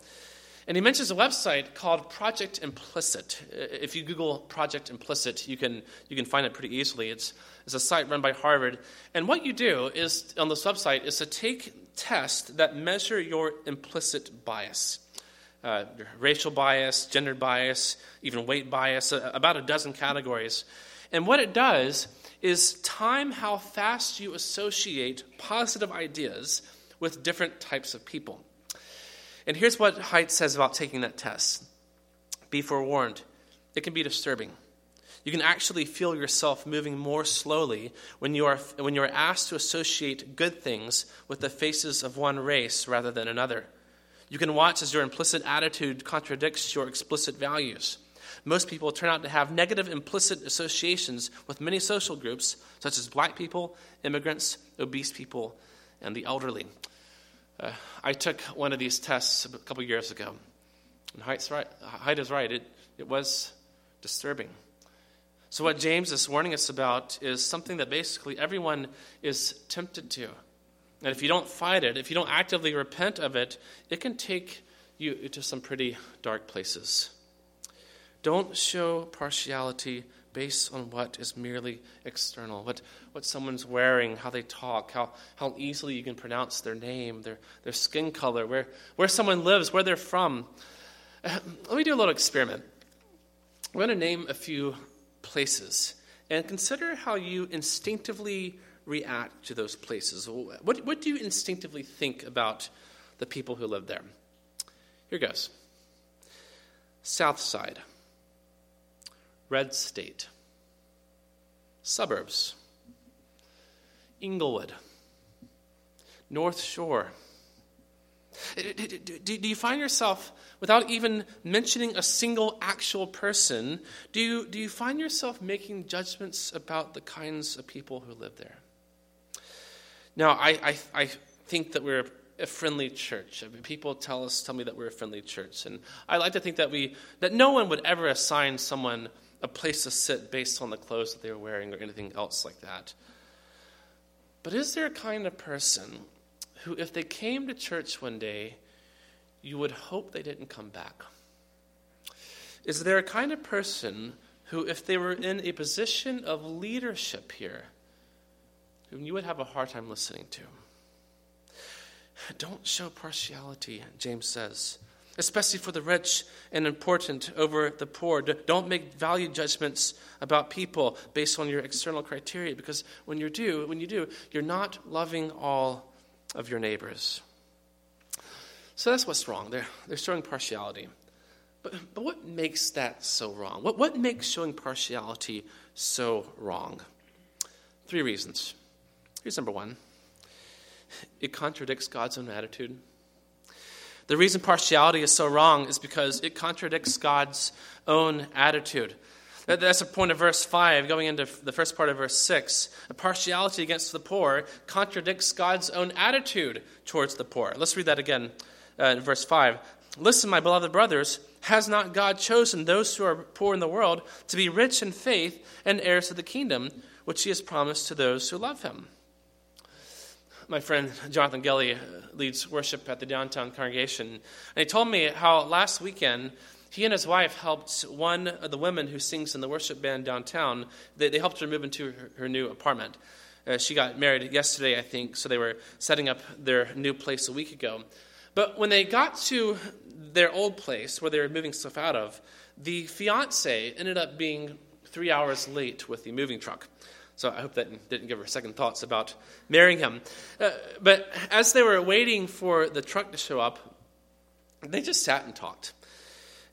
And 0.67 0.77
he 0.77 0.81
mentions 0.81 1.13
a 1.13 1.15
website 1.15 1.75
called 1.75 2.11
Project 2.11 2.59
Implicit. 2.65 3.43
If 3.53 3.95
you 3.95 4.03
Google 4.03 4.39
Project 4.39 4.91
Implicit, 4.91 5.47
you 5.47 5.57
can, 5.57 5.83
you 6.09 6.17
can 6.17 6.25
find 6.25 6.45
it 6.45 6.53
pretty 6.53 6.75
easily. 6.75 7.11
It's, 7.11 7.35
it's 7.65 7.75
a 7.75 7.81
site 7.81 8.11
run 8.11 8.23
by 8.23 8.33
Harvard. 8.33 8.79
And 9.15 9.29
what 9.29 9.47
you 9.47 9.53
do 9.53 9.89
is 9.95 10.35
on 10.37 10.49
this 10.49 10.65
website 10.65 11.05
is 11.05 11.19
to 11.19 11.27
take 11.27 11.73
tests 11.95 12.51
that 12.51 12.75
measure 12.75 13.21
your 13.21 13.53
implicit 13.67 14.45
bias 14.45 14.99
uh, 15.65 15.85
racial 16.19 16.51
bias, 16.51 17.07
gender 17.07 17.35
bias, 17.35 17.97
even 18.23 18.47
weight 18.47 18.71
bias, 18.71 19.13
uh, 19.13 19.31
about 19.35 19.57
a 19.57 19.63
dozen 19.63 19.93
categories. 19.93 20.65
And 21.13 21.27
what 21.27 21.41
it 21.41 21.53
does 21.53 22.09
is 22.41 22.75
time 22.81 23.31
how 23.31 23.59
fast 23.59 24.19
you 24.19 24.35
associate 24.35 25.25
positive 25.39 25.93
ideas 25.93 26.63
with 26.99 27.23
different 27.23 27.61
types 27.61 27.95
of 27.95 28.05
people. 28.05 28.41
And 29.47 29.57
here's 29.57 29.79
what 29.79 29.97
Haidt 29.97 30.31
says 30.31 30.55
about 30.55 30.75
taking 30.75 31.03
that 31.03 31.17
test 31.17 31.65
Be 32.51 32.63
forewarned, 32.63 33.23
it 33.75 33.83
can 33.83 33.93
be 33.93 34.03
disturbing. 34.03 34.51
You 35.25 35.31
can 35.31 35.43
actually 35.43 35.85
feel 35.85 36.17
yourself 36.17 36.67
moving 36.67 36.99
more 36.99 37.25
slowly 37.25 37.93
when 38.19 38.35
you, 38.35 38.47
are, 38.47 38.57
when 38.77 38.97
you 38.97 39.03
are 39.03 39.09
asked 39.09 39.51
to 39.51 39.55
associate 39.55 40.35
good 40.35 40.61
things 40.61 41.07
with 41.29 41.39
the 41.39 41.49
faces 41.49 42.03
of 42.03 42.17
one 42.17 42.41
race 42.41 42.89
rather 42.89 43.13
than 43.13 43.29
another. 43.29 43.67
You 44.33 44.39
can 44.39 44.55
watch 44.55 44.81
as 44.81 44.95
your 44.95 45.03
implicit 45.03 45.43
attitude 45.45 46.07
contradicts 46.07 46.75
your 46.75 46.89
explicit 46.89 47.37
values. 47.37 47.99
Most 48.47 48.67
people 48.67 48.91
turn 48.91 49.11
out 49.11 49.25
to 49.25 49.29
have 49.29 49.53
negative 49.53 49.91
implicit 49.91 50.41
associations 50.47 51.31
with 51.47 51.61
many 51.61 51.79
social 51.79 52.17
groups, 52.17 52.57
such 52.81 52.97
as 52.97 53.11
black 53.11 53.37
people, 53.37 53.77
immigrants, 54.05 54.57
obese 54.81 55.13
people, 55.13 55.55
and 56.01 56.17
the 56.17 56.25
elderly. 56.25 56.65
Uh, 57.61 57.73
I 58.03 58.15
took 58.15 58.41
one 58.57 58.73
of 58.73 58.79
these 58.79 58.99
tests 58.99 59.45
a 59.45 59.51
couple 59.59 59.83
years 59.83 60.11
ago, 60.11 60.35
and 61.13 61.23
Haidt's 61.23 61.51
right, 61.51 61.67
Haidt 61.83 62.19
is 62.19 62.31
right. 62.31 62.51
It, 62.51 62.63
it 62.97 63.07
was 63.07 63.53
disturbing. 64.01 64.49
So, 65.51 65.63
what 65.63 65.79
James 65.79 66.11
is 66.11 66.27
warning 66.27 66.55
us 66.55 66.71
about 66.71 67.19
is 67.21 67.45
something 67.45 67.77
that 67.77 67.91
basically 67.91 68.39
everyone 68.39 68.87
is 69.21 69.61
tempted 69.69 70.09
to. 70.13 70.31
And 71.03 71.11
if 71.11 71.23
you 71.23 71.29
don't 71.29 71.49
fight 71.49 71.85
it, 71.85 71.97
if 71.97 72.11
you 72.11 72.15
don't 72.15 72.31
actively 72.31 72.75
repent 72.75 73.19
of 73.19 73.35
it, 73.35 73.59
it 73.91 74.01
can 74.01 74.17
take 74.17 74.65
you 74.99 75.29
to 75.29 75.43
some 75.43 75.61
pretty 75.61 75.97
dark 76.23 76.47
places. 76.47 77.11
Don't 78.23 78.57
show 78.57 79.03
partiality 79.07 80.05
based 80.33 80.73
on 80.73 80.91
what 80.91 81.19
is 81.21 81.37
merely 81.37 81.81
external, 82.05 82.65
what, 82.65 82.81
what 83.13 83.25
someone's 83.25 83.67
wearing, 83.67 84.17
how 84.17 84.31
they 84.31 84.43
talk, 84.43 84.93
how, 84.93 85.11
how 85.37 85.55
easily 85.59 85.95
you 85.95 86.03
can 86.03 86.15
pronounce 86.15 86.61
their 86.61 86.75
name, 86.75 87.23
their, 87.23 87.39
their 87.65 87.73
skin 87.73 88.13
color, 88.13 88.47
where, 88.47 88.69
where 88.97 89.09
someone 89.09 89.45
lives, 89.45 89.73
where 89.73 89.83
they're 89.83 89.97
from. 89.97 90.47
Let 91.25 91.77
me 91.77 91.85
do 91.85 91.95
a 91.95 91.97
little 91.97 92.13
experiment. 92.13 92.63
I'm 93.75 93.79
going 93.79 93.89
to 93.89 93.95
name 93.95 94.27
a 94.29 94.35
few 94.35 94.75
places 95.23 95.95
and 96.31 96.47
consider 96.47 96.95
how 96.95 97.17
you 97.17 97.49
instinctively 97.51 98.59
react 98.87 99.47
to 99.47 99.55
those 99.55 99.77
places? 99.77 100.29
What, 100.29 100.85
what 100.85 101.01
do 101.01 101.09
you 101.09 101.17
instinctively 101.17 101.83
think 101.83 102.25
about 102.25 102.69
the 103.19 103.27
people 103.27 103.57
who 103.57 103.67
live 103.67 103.87
there? 103.87 104.03
Here 105.11 105.19
goes 105.19 105.51
South 107.03 107.39
Side, 107.39 107.79
Red 109.49 109.75
State, 109.75 110.29
Suburbs, 111.83 112.55
Englewood, 114.21 114.73
North 116.31 116.61
Shore. 116.61 117.13
Do 118.57 119.49
you 119.49 119.55
find 119.55 119.79
yourself, 119.79 120.33
without 120.61 120.89
even 120.89 121.25
mentioning 121.45 121.97
a 121.97 122.03
single 122.03 122.57
actual 122.63 123.07
person, 123.07 123.81
do 124.13 124.21
you, 124.21 124.47
do 124.47 124.59
you 124.59 124.71
find 124.71 124.99
yourself 124.99 125.43
making 125.43 125.87
judgments 125.87 126.51
about 126.55 126.95
the 126.95 127.03
kinds 127.03 127.59
of 127.59 127.67
people 127.67 128.01
who 128.01 128.15
live 128.15 128.37
there? 128.37 128.57
Now, 130.17 130.31
I, 130.33 130.59
I, 130.63 130.77
I 130.95 131.07
think 131.47 131.73
that 131.73 131.83
we're 131.83 132.07
a 132.39 132.47
friendly 132.47 132.91
church. 132.91 133.43
I 133.45 133.49
mean, 133.49 133.63
people 133.63 133.95
tell 133.95 134.25
us, 134.25 134.43
tell 134.43 134.55
me 134.55 134.65
that 134.65 134.77
we're 134.77 134.89
a 134.89 134.93
friendly 134.93 135.23
church, 135.23 135.65
and 135.67 135.79
I 136.09 136.17
like 136.17 136.33
to 136.33 136.41
think 136.41 136.57
that 136.57 136.71
we, 136.71 136.97
that 137.21 137.33
no 137.33 137.53
one 137.53 137.69
would 137.69 137.85
ever 137.85 138.09
assign 138.09 138.59
someone 138.59 139.09
a 139.43 139.49
place 139.49 139.85
to 139.85 139.91
sit 139.91 140.31
based 140.31 140.63
on 140.63 140.71
the 140.71 140.77
clothes 140.77 141.15
that 141.15 141.23
they 141.23 141.31
were 141.31 141.39
wearing 141.39 141.75
or 141.75 141.79
anything 141.79 142.13
else 142.15 142.45
like 142.45 142.61
that. 142.61 142.95
But 144.43 144.55
is 144.55 144.75
there 144.75 144.87
a 144.87 144.91
kind 144.91 145.27
of 145.27 145.39
person 145.39 146.01
who, 146.65 146.75
if 146.75 146.93
they 146.93 147.03
came 147.03 147.49
to 147.49 147.55
church 147.55 148.01
one 148.01 148.19
day, 148.19 148.57
you 149.41 149.59
would 149.59 149.73
hope 149.73 150.13
they 150.13 150.23
didn't 150.23 150.49
come 150.49 150.69
back? 150.69 151.03
Is 152.65 152.85
there 152.85 152.99
a 152.99 153.03
kind 153.03 153.33
of 153.33 153.43
person 153.43 154.15
who, 154.45 154.67
if 154.67 154.87
they 154.87 154.97
were 154.97 155.13
in 155.13 155.41
a 155.41 155.53
position 155.53 156.25
of 156.25 156.45
leadership 156.45 157.33
here, 157.33 157.65
whom 158.93 159.05
you 159.05 159.15
would 159.15 159.25
have 159.25 159.41
a 159.41 159.45
hard 159.45 159.71
time 159.71 159.89
listening 159.89 160.27
to. 160.31 160.43
Don't 162.39 162.65
show 162.67 162.91
partiality, 162.91 163.83
James 163.99 164.27
says, 164.27 164.79
especially 165.17 165.59
for 165.59 165.73
the 165.73 165.81
rich 165.81 166.25
and 166.53 166.67
important 166.67 167.33
over 167.37 167.71
the 167.71 167.87
poor. 167.87 168.21
Don't 168.21 168.69
make 168.69 168.93
value 168.95 169.29
judgments 169.29 169.95
about 170.21 170.51
people 170.51 170.99
based 171.15 171.39
on 171.39 171.49
your 171.49 171.61
external 171.61 172.03
criteria, 172.03 172.55
because 172.55 172.85
when 173.07 173.19
you 173.19 173.31
do, 173.31 173.67
when 173.67 173.81
you 173.81 173.87
do, 173.87 174.09
you're 174.31 174.43
not 174.43 174.79
loving 174.87 175.31
all 175.31 175.93
of 176.35 176.51
your 176.51 176.61
neighbors. 176.61 177.23
So 178.77 178.91
that's 178.91 179.07
what's 179.07 179.27
wrong. 179.27 179.51
They're, 179.51 179.67
they're 179.89 179.97
showing 179.97 180.23
partiality. 180.23 180.89
But, 181.63 181.75
but 181.95 182.05
what 182.05 182.27
makes 182.27 182.71
that 182.71 183.05
so 183.05 183.33
wrong? 183.33 183.63
What, 183.63 183.79
what 183.79 183.97
makes 183.97 184.29
showing 184.29 184.53
partiality 184.53 185.45
so 185.75 186.27
wrong? 186.37 186.81
Three 187.87 188.03
reasons. 188.03 188.55
Here's 189.23 189.37
number 189.37 189.53
one 189.53 189.77
it 191.21 191.33
contradicts 191.33 191.89
God's 191.89 192.19
own 192.19 192.29
attitude. 192.29 192.79
The 194.09 194.17
reason 194.17 194.41
partiality 194.41 195.01
is 195.03 195.13
so 195.13 195.27
wrong 195.27 195.69
is 195.69 195.79
because 195.79 196.21
it 196.21 196.35
contradicts 196.35 196.99
God's 196.99 197.53
own 197.87 198.27
attitude. 198.35 198.95
That's 199.47 199.81
the 199.81 199.85
point 199.85 200.13
of 200.13 200.19
verse 200.19 200.45
5, 200.45 200.87
going 200.87 201.07
into 201.09 201.27
the 201.43 201.53
first 201.53 201.77
part 201.77 201.89
of 201.89 201.97
verse 201.97 202.17
6. 202.19 202.69
A 202.91 202.95
partiality 202.95 203.63
against 203.63 203.91
the 203.91 203.99
poor 203.99 204.45
contradicts 204.67 205.33
God's 205.33 205.71
own 205.71 205.93
attitude 205.93 206.63
towards 206.85 207.17
the 207.17 207.25
poor. 207.25 207.53
Let's 207.57 207.77
read 207.77 207.87
that 207.87 207.99
again 207.99 208.31
uh, 208.79 208.85
in 208.85 209.01
verse 209.01 209.25
5. 209.25 209.59
Listen, 209.99 210.31
my 210.31 210.41
beloved 210.41 210.73
brothers, 210.73 211.19
has 211.43 211.69
not 211.69 211.93
God 211.93 212.19
chosen 212.19 212.65
those 212.65 212.97
who 212.97 213.05
are 213.05 213.17
poor 213.17 213.53
in 213.53 213.61
the 213.61 213.69
world 213.69 214.03
to 214.29 214.37
be 214.37 214.49
rich 214.49 214.81
in 214.81 214.93
faith 214.93 215.45
and 215.65 215.81
heirs 215.81 216.11
of 216.11 216.17
the 216.17 216.23
kingdom, 216.23 216.71
which 217.05 217.25
he 217.25 217.31
has 217.31 217.43
promised 217.43 217.89
to 217.89 217.95
those 217.95 218.31
who 218.31 218.39
love 218.39 218.63
him? 218.63 218.87
My 220.53 220.61
friend 220.61 220.93
Jonathan 221.11 221.41
Gelly 221.41 221.73
uh, 221.73 221.79
leads 222.13 222.51
worship 222.51 222.87
at 222.91 223.01
the 223.01 223.07
downtown 223.07 223.53
congregation, 223.53 224.07
and 224.07 224.21
he 224.55 224.67
told 224.67 224.89
me 224.89 225.07
how 225.07 225.45
last 225.45 225.81
weekend 225.81 226.33
he 226.69 226.85
and 226.85 226.93
his 226.93 227.07
wife 227.07 227.39
helped 227.39 227.87
one 227.89 228.29
of 228.29 228.51
the 228.51 228.59
women 228.59 228.87
who 228.87 228.99
sings 228.99 229.35
in 229.35 229.41
the 229.41 229.49
worship 229.49 229.81
band 229.81 230.05
downtown. 230.05 230.67
They, 230.99 231.09
they 231.09 231.19
helped 231.19 231.41
her 231.41 231.47
move 231.47 231.65
into 231.65 231.93
her, 231.93 232.11
her 232.19 232.29
new 232.29 232.51
apartment. 232.51 232.99
Uh, 233.47 233.57
she 233.57 233.73
got 233.73 233.99
married 233.99 234.31
yesterday, 234.31 234.79
I 234.79 234.83
think, 234.83 235.17
so 235.17 235.27
they 235.31 235.39
were 235.39 235.57
setting 235.79 236.11
up 236.11 236.21
their 236.39 236.69
new 236.75 236.93
place 236.93 237.29
a 237.29 237.33
week 237.33 237.53
ago. 237.53 237.85
But 238.35 238.59
when 238.59 238.69
they 238.69 238.85
got 238.85 239.17
to 239.29 239.57
their 240.13 240.31
old 240.31 240.59
place 240.59 241.01
where 241.01 241.11
they 241.11 241.21
were 241.21 241.31
moving 241.31 241.55
stuff 241.55 241.79
out 241.79 241.97
of, 241.97 242.21
the 242.63 242.85
fiance 242.89 243.73
ended 243.79 243.97
up 243.97 244.19
being 244.19 244.59
three 244.85 245.11
hours 245.11 245.49
late 245.49 245.89
with 245.89 246.05
the 246.05 246.13
moving 246.13 246.39
truck. 246.39 246.69
So 247.17 247.31
I 247.31 247.41
hope 247.41 247.55
that 247.55 247.89
didn't 247.89 248.09
give 248.09 248.19
her 248.19 248.27
second 248.27 248.57
thoughts 248.57 248.83
about 248.83 249.15
marrying 249.49 249.79
him. 249.79 250.01
Uh, 250.41 250.51
but 250.81 251.09
as 251.31 251.53
they 251.53 251.63
were 251.63 251.81
waiting 251.81 252.27
for 252.27 252.69
the 252.69 252.83
truck 252.83 253.13
to 253.13 253.19
show 253.19 253.39
up, 253.39 253.59
they 254.63 254.81
just 254.81 255.05
sat 255.05 255.25
and 255.25 255.35
talked. 255.35 255.73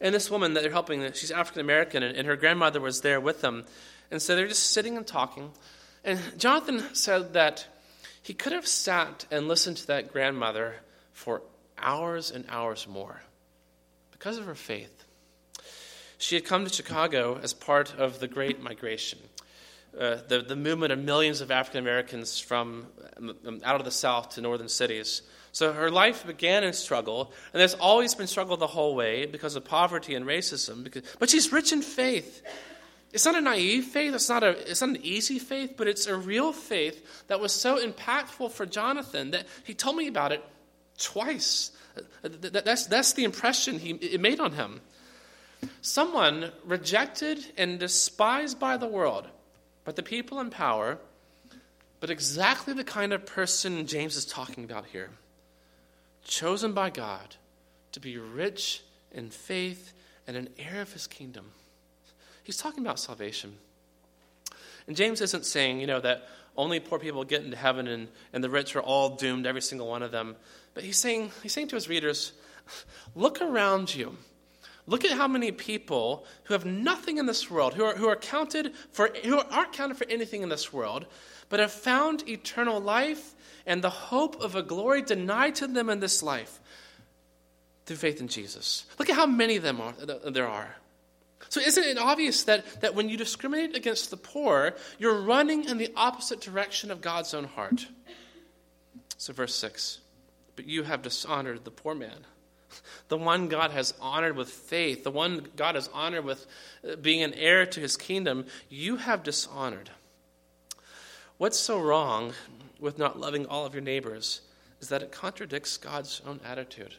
And 0.02 0.14
this 0.16 0.32
woman 0.32 0.54
that 0.54 0.62
they're 0.62 0.72
helping, 0.72 1.12
she's 1.14 1.32
African 1.32 1.62
American, 1.62 2.04
and, 2.04 2.16
and 2.16 2.28
her 2.28 2.36
grandmother 2.36 2.80
was 2.80 3.02
there 3.02 3.20
with 3.20 3.42
them. 3.42 3.66
And 4.12 4.22
so 4.22 4.36
they're 4.36 4.48
just 4.48 4.72
sitting 4.72 4.98
and 4.98 5.06
talking. 5.06 5.52
And 6.04 6.20
Jonathan 6.38 6.84
said 6.94 7.34
that 7.34 7.68
he 8.22 8.34
could 8.34 8.54
have 8.54 8.68
sat 8.68 9.26
and 9.32 9.48
listened 9.48 9.78
to 9.78 9.88
that 9.88 10.12
grandmother 10.12 10.76
for 11.14 11.42
hours 11.78 12.32
and 12.32 12.46
hours 12.50 12.88
more 12.88 13.22
because 14.12 14.38
of 14.38 14.46
her 14.46 14.56
faith. 14.56 15.06
She 16.18 16.36
had 16.36 16.46
come 16.46 16.66
to 16.66 16.74
Chicago 16.74 17.40
as 17.42 17.54
part 17.54 17.94
of 17.96 18.20
the 18.20 18.28
Great 18.28 18.62
Migration, 18.62 19.20
uh, 19.98 20.18
the, 20.28 20.42
the 20.42 20.56
movement 20.56 20.92
of 20.92 21.00
millions 21.00 21.42
of 21.42 21.52
African 21.52 21.80
Americans 21.80 22.40
from 22.40 22.88
um, 23.18 23.62
out 23.64 23.80
of 23.80 23.86
the 23.86 23.92
South 23.92 24.30
to 24.32 24.42
northern 24.42 24.70
cities. 24.70 25.22
So 25.52 25.74
her 25.74 25.90
life 25.90 26.28
began 26.28 26.64
in 26.64 26.74
struggle, 26.74 27.34
and 27.54 27.60
there's 27.60 27.74
always 27.74 28.14
been 28.14 28.28
struggle 28.28 28.56
the 28.58 28.68
whole 28.68 28.96
way 28.96 29.26
because 29.26 29.56
of 29.56 29.66
poverty 29.66 30.16
and 30.16 30.26
racism. 30.26 30.84
Because, 30.84 31.04
but 31.18 31.30
she's 31.30 31.52
rich 31.52 31.74
in 31.74 31.82
faith. 31.82 32.44
It's 33.12 33.26
not 33.26 33.36
a 33.36 33.42
naive 33.42 33.86
faith, 33.86 34.14
it's 34.14 34.30
not, 34.30 34.44
a, 34.44 34.50
it's 34.70 34.82
not 34.82 34.92
an 34.92 35.00
easy 35.02 35.40
faith, 35.40 35.74
but 35.76 35.88
it's 35.88 36.06
a 36.06 36.16
real 36.16 36.54
faith 36.54 37.26
that 37.28 37.40
was 37.40 37.52
so 37.52 37.84
impactful 37.84 38.52
for 38.52 38.68
Jonathan 38.68 39.32
that 39.32 39.48
he 39.64 39.74
told 39.74 39.96
me 39.96 40.08
about 40.08 40.32
it 40.32 40.44
twice. 41.00 41.72
That's, 42.22 42.86
that's 42.86 43.14
the 43.14 43.24
impression 43.24 43.80
he, 43.80 43.92
it 43.94 44.22
made 44.22 44.40
on 44.40 44.52
him. 44.52 44.82
Someone 45.82 46.52
rejected 46.64 47.44
and 47.58 47.80
despised 47.80 48.60
by 48.60 48.78
the 48.78 48.88
world, 48.88 49.28
but 49.90 49.96
the 49.96 50.04
people 50.04 50.40
in 50.40 50.52
power, 50.52 51.00
but 52.00 52.12
exactly 52.12 52.76
the 52.76 52.84
kind 52.84 53.12
of 53.12 53.26
person 53.26 53.88
James 53.88 54.16
is 54.16 54.24
talking 54.24 54.64
about 54.64 54.86
here 54.86 55.10
chosen 56.24 56.74
by 56.74 56.92
God 56.92 57.38
to 57.94 58.00
be 58.00 58.16
rich 58.20 58.84
in 59.12 59.32
faith 59.32 59.94
and 60.28 60.38
an 60.38 60.50
heir 60.60 60.84
of 60.84 60.94
his 60.94 61.08
kingdom. 61.08 61.54
He's 62.44 62.58
talking 62.58 62.86
about 62.86 63.00
salvation. 63.00 63.56
And 64.86 64.96
James 64.96 65.22
isn't 65.22 65.44
saying, 65.44 65.82
you 65.82 65.88
know, 65.88 66.00
that 66.02 66.28
only 66.56 66.80
poor 66.80 67.00
people 67.00 67.24
get 67.24 67.44
into 67.44 67.58
heaven 67.58 67.88
and, 67.88 68.10
and 68.32 68.44
the 68.44 68.50
rich 68.52 68.76
are 68.76 68.84
all 68.84 69.16
doomed, 69.16 69.48
every 69.48 69.64
single 69.64 69.88
one 69.88 70.04
of 70.04 70.12
them. 70.12 70.36
But 70.76 70.84
he's 70.84 71.00
saying, 71.00 71.32
he's 71.42 71.54
saying 71.54 71.70
to 71.70 71.76
his 71.76 71.90
readers, 71.90 72.34
look 73.16 73.42
around 73.42 73.96
you. 73.96 74.16
Look 74.90 75.06
at 75.06 75.12
how 75.12 75.28
many 75.28 75.52
people 75.52 76.26
who 76.46 76.56
have 76.56 76.66
nothing 76.66 77.20
in 77.20 77.28
this 77.28 77.50
world, 77.50 77.76
who 77.76 77.84
are, 77.84 77.96
who 77.96 78.08
are 78.08 78.16
counted 78.16 78.74
for, 78.92 79.10
who 79.24 79.40
aren't 79.40 79.72
counted 79.72 79.98
for 79.98 80.08
anything 80.10 80.42
in 80.42 80.50
this 80.50 80.74
world, 80.74 81.06
but 81.48 81.60
have 81.60 81.72
found 81.72 82.28
eternal 82.28 82.80
life 82.80 83.36
and 83.68 83.84
the 83.84 83.90
hope 83.92 84.42
of 84.42 84.56
a 84.56 84.64
glory 84.64 85.04
denied 85.04 85.54
to 85.56 85.68
them 85.68 85.92
in 85.92 86.00
this 86.00 86.24
life 86.24 86.60
through 87.86 87.98
faith 87.98 88.20
in 88.20 88.28
Jesus. 88.28 88.86
Look 88.98 89.10
at 89.10 89.16
how 89.16 89.28
many 89.28 89.58
of 89.58 89.64
them 89.64 89.80
are, 89.80 89.94
there 90.32 90.48
are. 90.48 90.76
So, 91.50 91.62
isn't 91.62 91.84
it 91.84 91.98
obvious 92.00 92.44
that, 92.46 92.82
that 92.82 92.96
when 92.96 93.10
you 93.10 93.16
discriminate 93.18 93.76
against 93.76 94.10
the 94.10 94.18
poor, 94.18 94.76
you're 94.98 95.22
running 95.22 95.66
in 95.66 95.78
the 95.78 95.94
opposite 95.96 96.42
direction 96.42 96.90
of 96.90 97.00
God's 97.00 97.36
own 97.36 97.46
heart? 97.46 97.88
So, 99.18 99.34
verse 99.34 99.54
6 99.54 100.00
But 100.56 100.66
you 100.66 100.82
have 100.84 101.04
dishonored 101.04 101.64
the 101.64 101.72
poor 101.72 101.94
man, 101.94 102.26
the 103.08 103.18
one 103.18 103.48
God 103.48 103.72
has 103.72 103.94
honored 104.02 104.36
with 104.36 104.50
faith, 104.50 105.04
the 105.04 105.12
one 105.12 105.48
God 105.56 105.76
has 105.76 105.90
honored 105.94 106.26
with 106.26 106.46
uh, 106.88 106.96
being 106.96 107.24
an 107.24 107.34
heir 107.34 107.66
to 107.66 107.80
his 107.80 107.98
kingdom, 107.98 108.46
you 108.70 108.98
have 108.98 109.24
dishonored. 109.24 109.90
What's 111.38 111.60
so 111.60 111.80
wrong 111.80 112.34
with 112.80 112.98
not 112.98 113.20
loving 113.20 113.46
all 113.46 113.66
of 113.66 113.74
your 113.74 113.84
neighbors 113.84 114.42
is 114.82 114.90
that 114.90 115.02
it 115.02 115.12
contradicts 115.12 115.78
God's 115.78 116.22
own 116.26 116.40
attitude. 116.46 116.96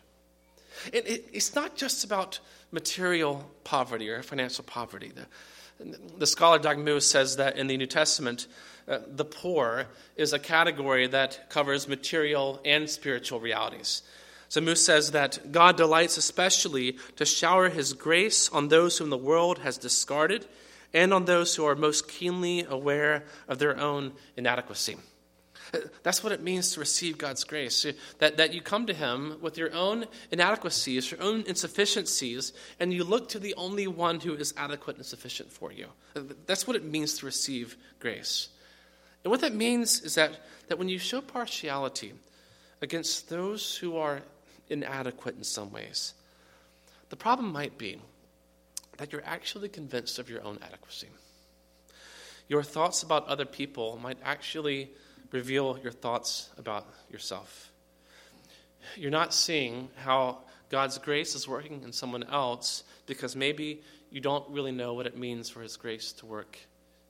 It, 0.93 1.07
it, 1.07 1.25
it's 1.33 1.55
not 1.55 1.77
just 1.77 2.05
about 2.05 2.41
material 2.71 3.51
poverty 3.65 4.09
or 4.09 4.23
financial 4.23 4.65
poverty. 4.65 5.13
The, 5.15 5.99
the 6.19 6.27
scholar 6.27 6.59
Doug 6.59 6.79
Moo 6.79 7.01
says 7.01 7.37
that 7.37 7.57
in 7.57 7.67
the 7.67 7.77
New 7.77 7.87
Testament, 7.87 8.47
uh, 8.89 8.99
the 9.07 9.25
poor 9.25 9.87
is 10.17 10.33
a 10.33 10.39
category 10.39 11.07
that 11.07 11.49
covers 11.51 11.89
material 11.89 12.61
and 12.65 12.89
spiritual 12.89 13.41
realities. 13.41 14.03
So 14.51 14.75
says 14.75 15.13
that 15.13 15.53
God 15.53 15.77
delights 15.77 16.17
especially 16.17 16.99
to 17.17 17.25
shower 17.25 17.69
his 17.69 17.93
grace 17.93 18.49
on 18.49 18.67
those 18.67 18.99
whom 18.99 19.09
the 19.09 19.17
world 19.17 19.61
has 19.61 19.79
discarded 19.79 20.45
and 20.93 21.15
on 21.15 21.25
those 21.25 21.55
who 21.55 21.65
are 21.65 21.77
most 21.77 22.09
keenly 22.09 22.65
aware 22.69 23.23
of 23.47 23.61
their 23.61 23.79
own 23.79 24.13
inadequacy. 24.37 24.97
That's 26.03 26.25
what 26.25 26.33
it 26.33 26.43
means 26.43 26.73
to 26.73 26.81
receive 26.81 27.17
God's 27.17 27.45
grace. 27.45 27.87
That, 28.19 28.39
that 28.39 28.53
you 28.53 28.61
come 28.61 28.87
to 28.87 28.93
Him 28.93 29.37
with 29.41 29.57
your 29.57 29.73
own 29.73 30.07
inadequacies, 30.33 31.13
your 31.13 31.23
own 31.23 31.45
insufficiencies, 31.47 32.53
and 32.81 32.93
you 32.93 33.05
look 33.05 33.29
to 33.29 33.39
the 33.39 33.55
only 33.55 33.87
one 33.87 34.19
who 34.19 34.35
is 34.35 34.53
adequate 34.57 34.97
and 34.97 35.07
sufficient 35.07 35.53
for 35.53 35.71
you. 35.71 35.87
That's 36.47 36.67
what 36.67 36.75
it 36.75 36.85
means 36.85 37.19
to 37.19 37.27
receive 37.27 37.77
grace. 38.01 38.49
And 39.23 39.31
what 39.31 39.43
that 39.43 39.55
means 39.55 40.01
is 40.01 40.17
that, 40.17 40.41
that 40.67 40.79
when 40.79 40.89
you 40.89 40.99
show 40.99 41.21
partiality 41.21 42.15
against 42.83 43.29
those 43.29 43.77
who 43.77 43.97
are 43.97 44.23
inadequate 44.71 45.37
in 45.37 45.45
some 45.45 45.73
ways, 45.73 46.15
the 47.09 47.17
problem 47.17 47.53
might 47.53 47.77
be 47.77 47.99
that 48.99 49.13
you're 49.13 49.25
actually 49.25 49.69
convinced 49.69 50.19
of 50.19 50.29
your 50.29 50.45
own 50.45 50.59
adequacy. 50.63 51.09
Your 52.49 52.63
thoughts 52.63 53.03
about 53.03 53.27
other 53.29 53.45
people 53.45 53.99
might 54.03 54.19
actually 54.25 54.91
reveal 55.31 55.79
your 55.83 55.93
thoughts 55.93 56.51
about 56.59 56.87
yourself. 57.11 57.71
You're 58.97 59.11
not 59.11 59.33
seeing 59.33 59.89
how 59.97 60.39
God's 60.69 60.99
grace 60.99 61.35
is 61.35 61.47
working 61.47 61.83
in 61.85 61.93
someone 61.93 62.25
else 62.25 62.85
because 63.07 63.37
maybe 63.37 63.83
you 64.11 64.21
don't 64.21 64.49
really 64.51 64.73
know 64.73 64.95
what 64.95 65.07
it 65.07 65.17
means 65.17 65.49
for 65.49 65.63
His 65.63 65.77
grace 65.77 66.13
to 66.15 66.27
work 66.27 66.59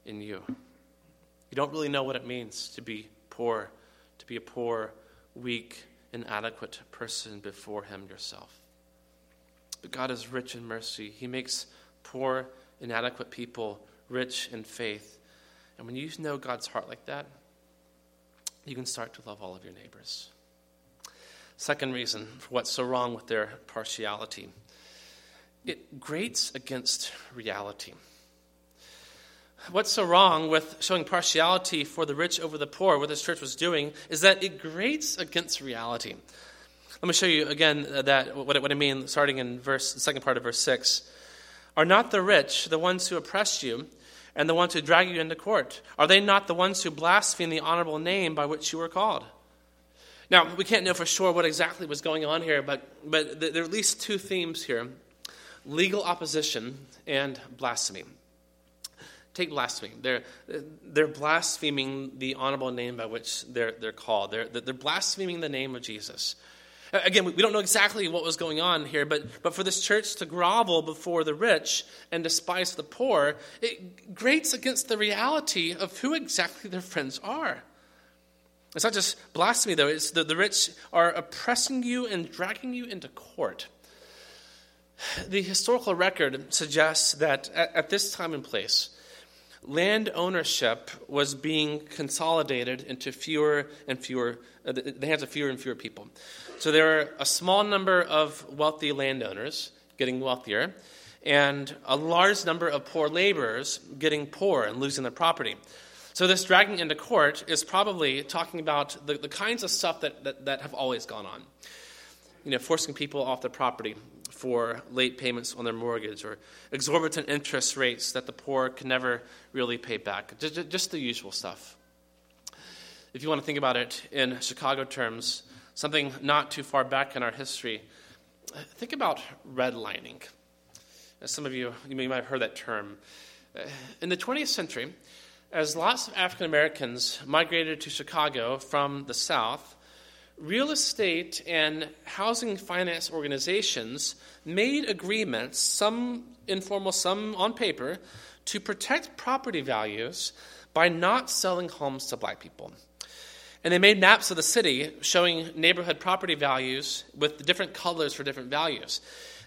in 0.05 0.21
you. 0.21 0.43
You 0.49 1.57
don't 1.57 1.73
really 1.73 1.89
know 1.89 2.03
what 2.03 2.17
it 2.17 2.27
means 2.27 2.69
to 2.71 2.83
be 2.83 3.09
poor, 3.31 3.71
to 4.19 4.27
be 4.27 4.37
a 4.37 4.41
poor, 4.41 4.93
weak, 5.35 5.85
inadequate 6.13 6.81
person 6.91 7.41
before 7.41 7.85
Him 7.85 8.07
yourself. 8.09 8.59
But 9.83 9.91
God 9.91 10.11
is 10.11 10.33
rich 10.33 10.55
in 10.55 10.65
mercy. 10.65 11.11
He 11.11 11.27
makes 11.27 11.67
poor, 12.03 12.47
inadequate 12.81 13.31
people 13.31 13.81
rich 14.09 14.49
in 14.53 14.65
faith. 14.65 15.19
And 15.79 15.87
when 15.87 15.97
you 15.97 16.11
know 16.19 16.37
God's 16.37 16.67
heart 16.67 16.89
like 16.89 17.07
that, 17.07 17.27
you 18.65 18.75
can 18.75 18.87
start 18.87 19.15
to 19.15 19.23
love 19.25 19.43
all 19.43 19.57
of 19.57 19.65
your 19.65 19.73
neighbors. 19.73 20.31
Second 21.57 21.93
reason 21.93 22.27
for 22.39 22.49
what's 22.51 22.71
so 22.71 22.83
wrong 22.83 23.15
with 23.15 23.27
their 23.27 23.55
partiality 23.67 24.51
it 25.65 26.01
grates 26.01 26.55
against 26.55 27.13
reality. 27.35 27.93
What's 29.73 29.93
so 29.93 30.03
wrong 30.03 30.49
with 30.49 30.79
showing 30.81 31.05
partiality 31.05 31.85
for 31.85 32.05
the 32.05 32.15
rich 32.17 32.41
over 32.41 32.59
the 32.59 32.67
poor, 32.67 32.99
what 32.99 33.09
this 33.09 33.23
church 33.23 33.41
was 33.41 33.55
doing, 33.55 33.93
is 34.09 34.23
that 34.23 34.43
it 34.43 34.61
grates 34.61 35.17
against 35.17 35.61
reality. 35.61 36.17
Let 37.01 37.07
me 37.07 37.13
show 37.13 37.27
you 37.27 37.47
again 37.47 37.87
that 37.89 38.37
what, 38.37 38.61
what 38.61 38.73
I 38.73 38.75
mean, 38.75 39.07
starting 39.07 39.39
in 39.39 39.61
verse, 39.61 39.95
the 39.95 40.01
second 40.01 40.23
part 40.23 40.37
of 40.37 40.43
verse 40.43 40.59
6. 40.59 41.09
Are 41.77 41.85
not 41.85 42.11
the 42.11 42.21
rich 42.21 42.69
the 42.69 42.81
ones 42.81 43.07
who 43.07 43.17
oppress 43.17 43.63
you 43.63 43.87
and 44.35 44.49
the 44.49 44.55
ones 44.55 44.75
who 44.75 44.81
drag 44.81 45.09
you 45.09 45.21
into 45.21 45.37
court? 45.37 45.81
Are 45.97 46.09
they 46.09 46.21
not 46.21 46.49
the 46.49 46.55
ones 46.55 46.83
who 46.83 46.91
blaspheme 46.91 47.51
the 47.51 47.61
honorable 47.61 48.01
name 48.01 48.35
by 48.35 48.47
which 48.47 48.73
you 48.73 48.79
were 48.81 48.89
called? 48.89 49.25
Now, 50.31 50.53
we 50.57 50.65
can't 50.65 50.85
know 50.85 50.95
for 50.95 51.07
sure 51.07 51.31
what 51.31 51.45
exactly 51.45 51.87
was 51.87 52.01
going 52.01 52.25
on 52.25 52.43
here, 52.43 52.61
but, 52.61 52.83
but 53.09 53.39
there 53.39 53.63
are 53.63 53.67
at 53.67 53.71
least 53.71 54.01
two 54.01 54.19
themes 54.19 54.65
here 54.65 54.89
legal 55.65 56.03
opposition 56.03 56.87
and 57.07 57.41
blasphemy. 57.57 58.03
Take 59.35 59.51
blasphemy. 59.51 59.93
They're, 60.01 60.23
they're 60.85 61.07
blaspheming 61.07 62.13
the 62.19 62.35
honorable 62.35 62.73
name 62.73 62.97
by 62.97 63.07
which 63.07 63.45
they're, 63.47 63.73
they're 63.73 63.93
called. 63.93 64.33
They're, 64.33 64.49
they're 64.49 64.75
blaspheming 64.75 65.41
the 65.41 65.49
name 65.49 65.77
of 65.77 65.83
Jesus. 65.83 66.35
Again, 66.93 67.25
we 67.25 67.33
don't 67.33 67.53
know 67.53 67.61
exactly 67.61 68.09
what 68.09 68.25
was 68.25 68.37
going 68.37 68.61
on 68.61 68.85
here, 68.85 69.07
but, 69.07 69.43
but 69.43 69.55
for 69.55 69.63
this 69.63 69.81
church 69.81 70.17
to 70.17 70.27
grovel 70.27 70.83
before 70.83 71.23
the 71.23 71.35
rich 71.35 71.85
and 72.11 72.25
despise 72.25 72.75
the 72.75 72.83
poor, 72.83 73.37
it 73.63 74.13
grates 74.13 74.55
against 74.55 74.89
the 74.89 74.99
reality 74.99 75.73
of 75.73 75.97
who 75.99 76.15
exactly 76.15 76.69
their 76.69 76.81
friends 76.81 77.21
are. 77.23 77.63
It's 78.75 78.83
not 78.85 78.93
just 78.93 79.17
blasphemy, 79.33 79.77
though, 79.77 79.87
it's 79.87 80.11
that 80.13 80.27
the 80.27 80.37
rich 80.37 80.71
are 80.93 81.11
oppressing 81.11 81.85
you 81.85 82.07
and 82.07 82.31
dragging 82.31 82.75
you 82.75 82.87
into 82.87 83.07
court. 83.09 83.69
The 85.29 85.43
historical 85.43 85.95
record 85.95 86.53
suggests 86.53 87.13
that 87.15 87.51
at, 87.55 87.75
at 87.75 87.91
this 87.91 88.13
time 88.13 88.35
and 88.35 88.43
place, 88.43 88.91
land 89.63 90.11
ownership 90.15 90.91
was 91.09 91.35
being 91.35 91.81
consolidated 91.81 92.83
into 92.83 93.13
fewer 93.13 93.69
and 93.87 93.99
fewer, 93.99 94.39
uh, 94.67 94.73
the 94.73 95.07
hands 95.07 95.23
of 95.23 95.29
fewer 95.29 95.51
and 95.51 95.61
fewer 95.61 95.75
people. 95.75 96.09
So 96.59 96.73
there 96.73 96.85
were 96.85 97.15
a 97.19 97.27
small 97.27 97.65
number 97.65 98.03
of 98.03 98.45
wealthy 98.51 98.93
landowners 98.93 99.73
getting 99.99 100.21
wealthier, 100.21 100.75
and 101.25 101.75
a 101.85 101.97
large 101.97 102.47
number 102.47 102.67
of 102.67 102.87
poor 102.87 103.09
laborers 103.09 103.79
getting 103.99 104.27
poor 104.27 104.65
and 104.65 104.79
losing 104.79 105.03
their 105.03 105.11
property. 105.13 105.57
So 106.15 106.27
this 106.27 106.45
dragging 106.45 106.79
into 106.79 106.95
court 106.95 107.45
is 107.47 107.63
probably 107.63 108.23
talking 108.23 108.61
about 108.61 109.07
the, 109.07 109.15
the 109.15 109.29
kinds 109.29 109.63
of 109.63 109.71
stuff 109.71 110.01
that, 110.01 110.25
that, 110.25 110.47
that 110.47 110.63
have 110.63 110.75
always 110.75 111.07
gone 111.07 111.27
on. 111.27 111.43
You 112.45 112.53
know, 112.53 112.59
forcing 112.59 112.95
people 112.95 113.23
off 113.23 113.43
their 113.43 113.51
property, 113.51 113.95
for 114.31 114.83
late 114.91 115.19
payments 115.19 115.55
on 115.55 115.65
their 115.65 115.75
mortgage 115.75 116.25
or 116.25 116.39
exorbitant 116.73 117.29
interest 117.29 117.77
rates 117.77 118.13
that 118.13 118.27
the 118.27 118.33
poor 118.33 118.69
can 118.69 118.89
never 118.89 119.23
really 119.53 119.77
pay 119.77 119.97
back. 119.97 120.39
Just 120.39 120.91
the 120.91 120.99
usual 120.99 121.33
stuff. 121.33 121.77
If 123.13 123.23
you 123.23 123.29
want 123.29 123.41
to 123.41 123.45
think 123.45 123.59
about 123.59 123.77
it 123.77 124.07
in 124.13 124.39
Chicago 124.41 124.85
terms, 124.85 125.43
something 125.75 126.13
not 126.23 126.51
too 126.51 126.63
far 126.63 126.85
back 126.85 127.17
in 127.17 127.23
our 127.23 127.33
history, 127.33 127.83
think 128.77 128.93
about 128.93 129.21
redlining. 129.55 130.23
As 131.21 131.31
some 131.31 131.45
of 131.45 131.53
you, 131.53 131.75
you 131.89 131.97
might 131.97 132.11
have 132.15 132.27
heard 132.27 132.41
that 132.41 132.57
term. 132.57 132.99
In 134.01 134.09
the 134.09 134.17
20th 134.17 134.47
century, 134.47 134.95
as 135.53 135.75
lots 135.75 136.07
of 136.07 136.15
African 136.17 136.47
Americans 136.47 137.21
migrated 137.27 137.81
to 137.81 137.91
Chicago 137.91 138.59
from 138.59 139.07
the 139.07 139.15
South, 139.15 139.75
real 140.41 140.71
estate 140.71 141.43
and 141.47 141.89
housing 142.05 142.57
finance 142.57 143.11
organizations 143.11 144.15
made 144.45 144.89
agreements, 144.89 145.59
some 145.59 146.25
informal, 146.49 146.93
some 146.93 147.35
on 147.37 147.53
paper, 147.53 147.99
to 148.47 148.59
protect 148.59 149.17
property 149.17 149.61
values 149.61 150.33
by 150.73 150.89
not 150.89 151.31
selling 151.31 151.69
homes 151.69 152.07
to 152.07 152.17
black 152.17 152.41
people. 152.41 152.73
And 153.63 153.73
they 153.73 153.79
made 153.79 154.01
maps 154.01 154.31
of 154.31 154.37
the 154.37 154.43
city 154.43 154.91
showing 155.03 155.51
neighborhood 155.55 156.01
property 156.01 156.35
values 156.35 157.05
with 157.17 157.45
different 157.45 157.75
colors 157.75 158.15
for 158.15 158.25
different 158.25 158.49
values. 158.49 159.03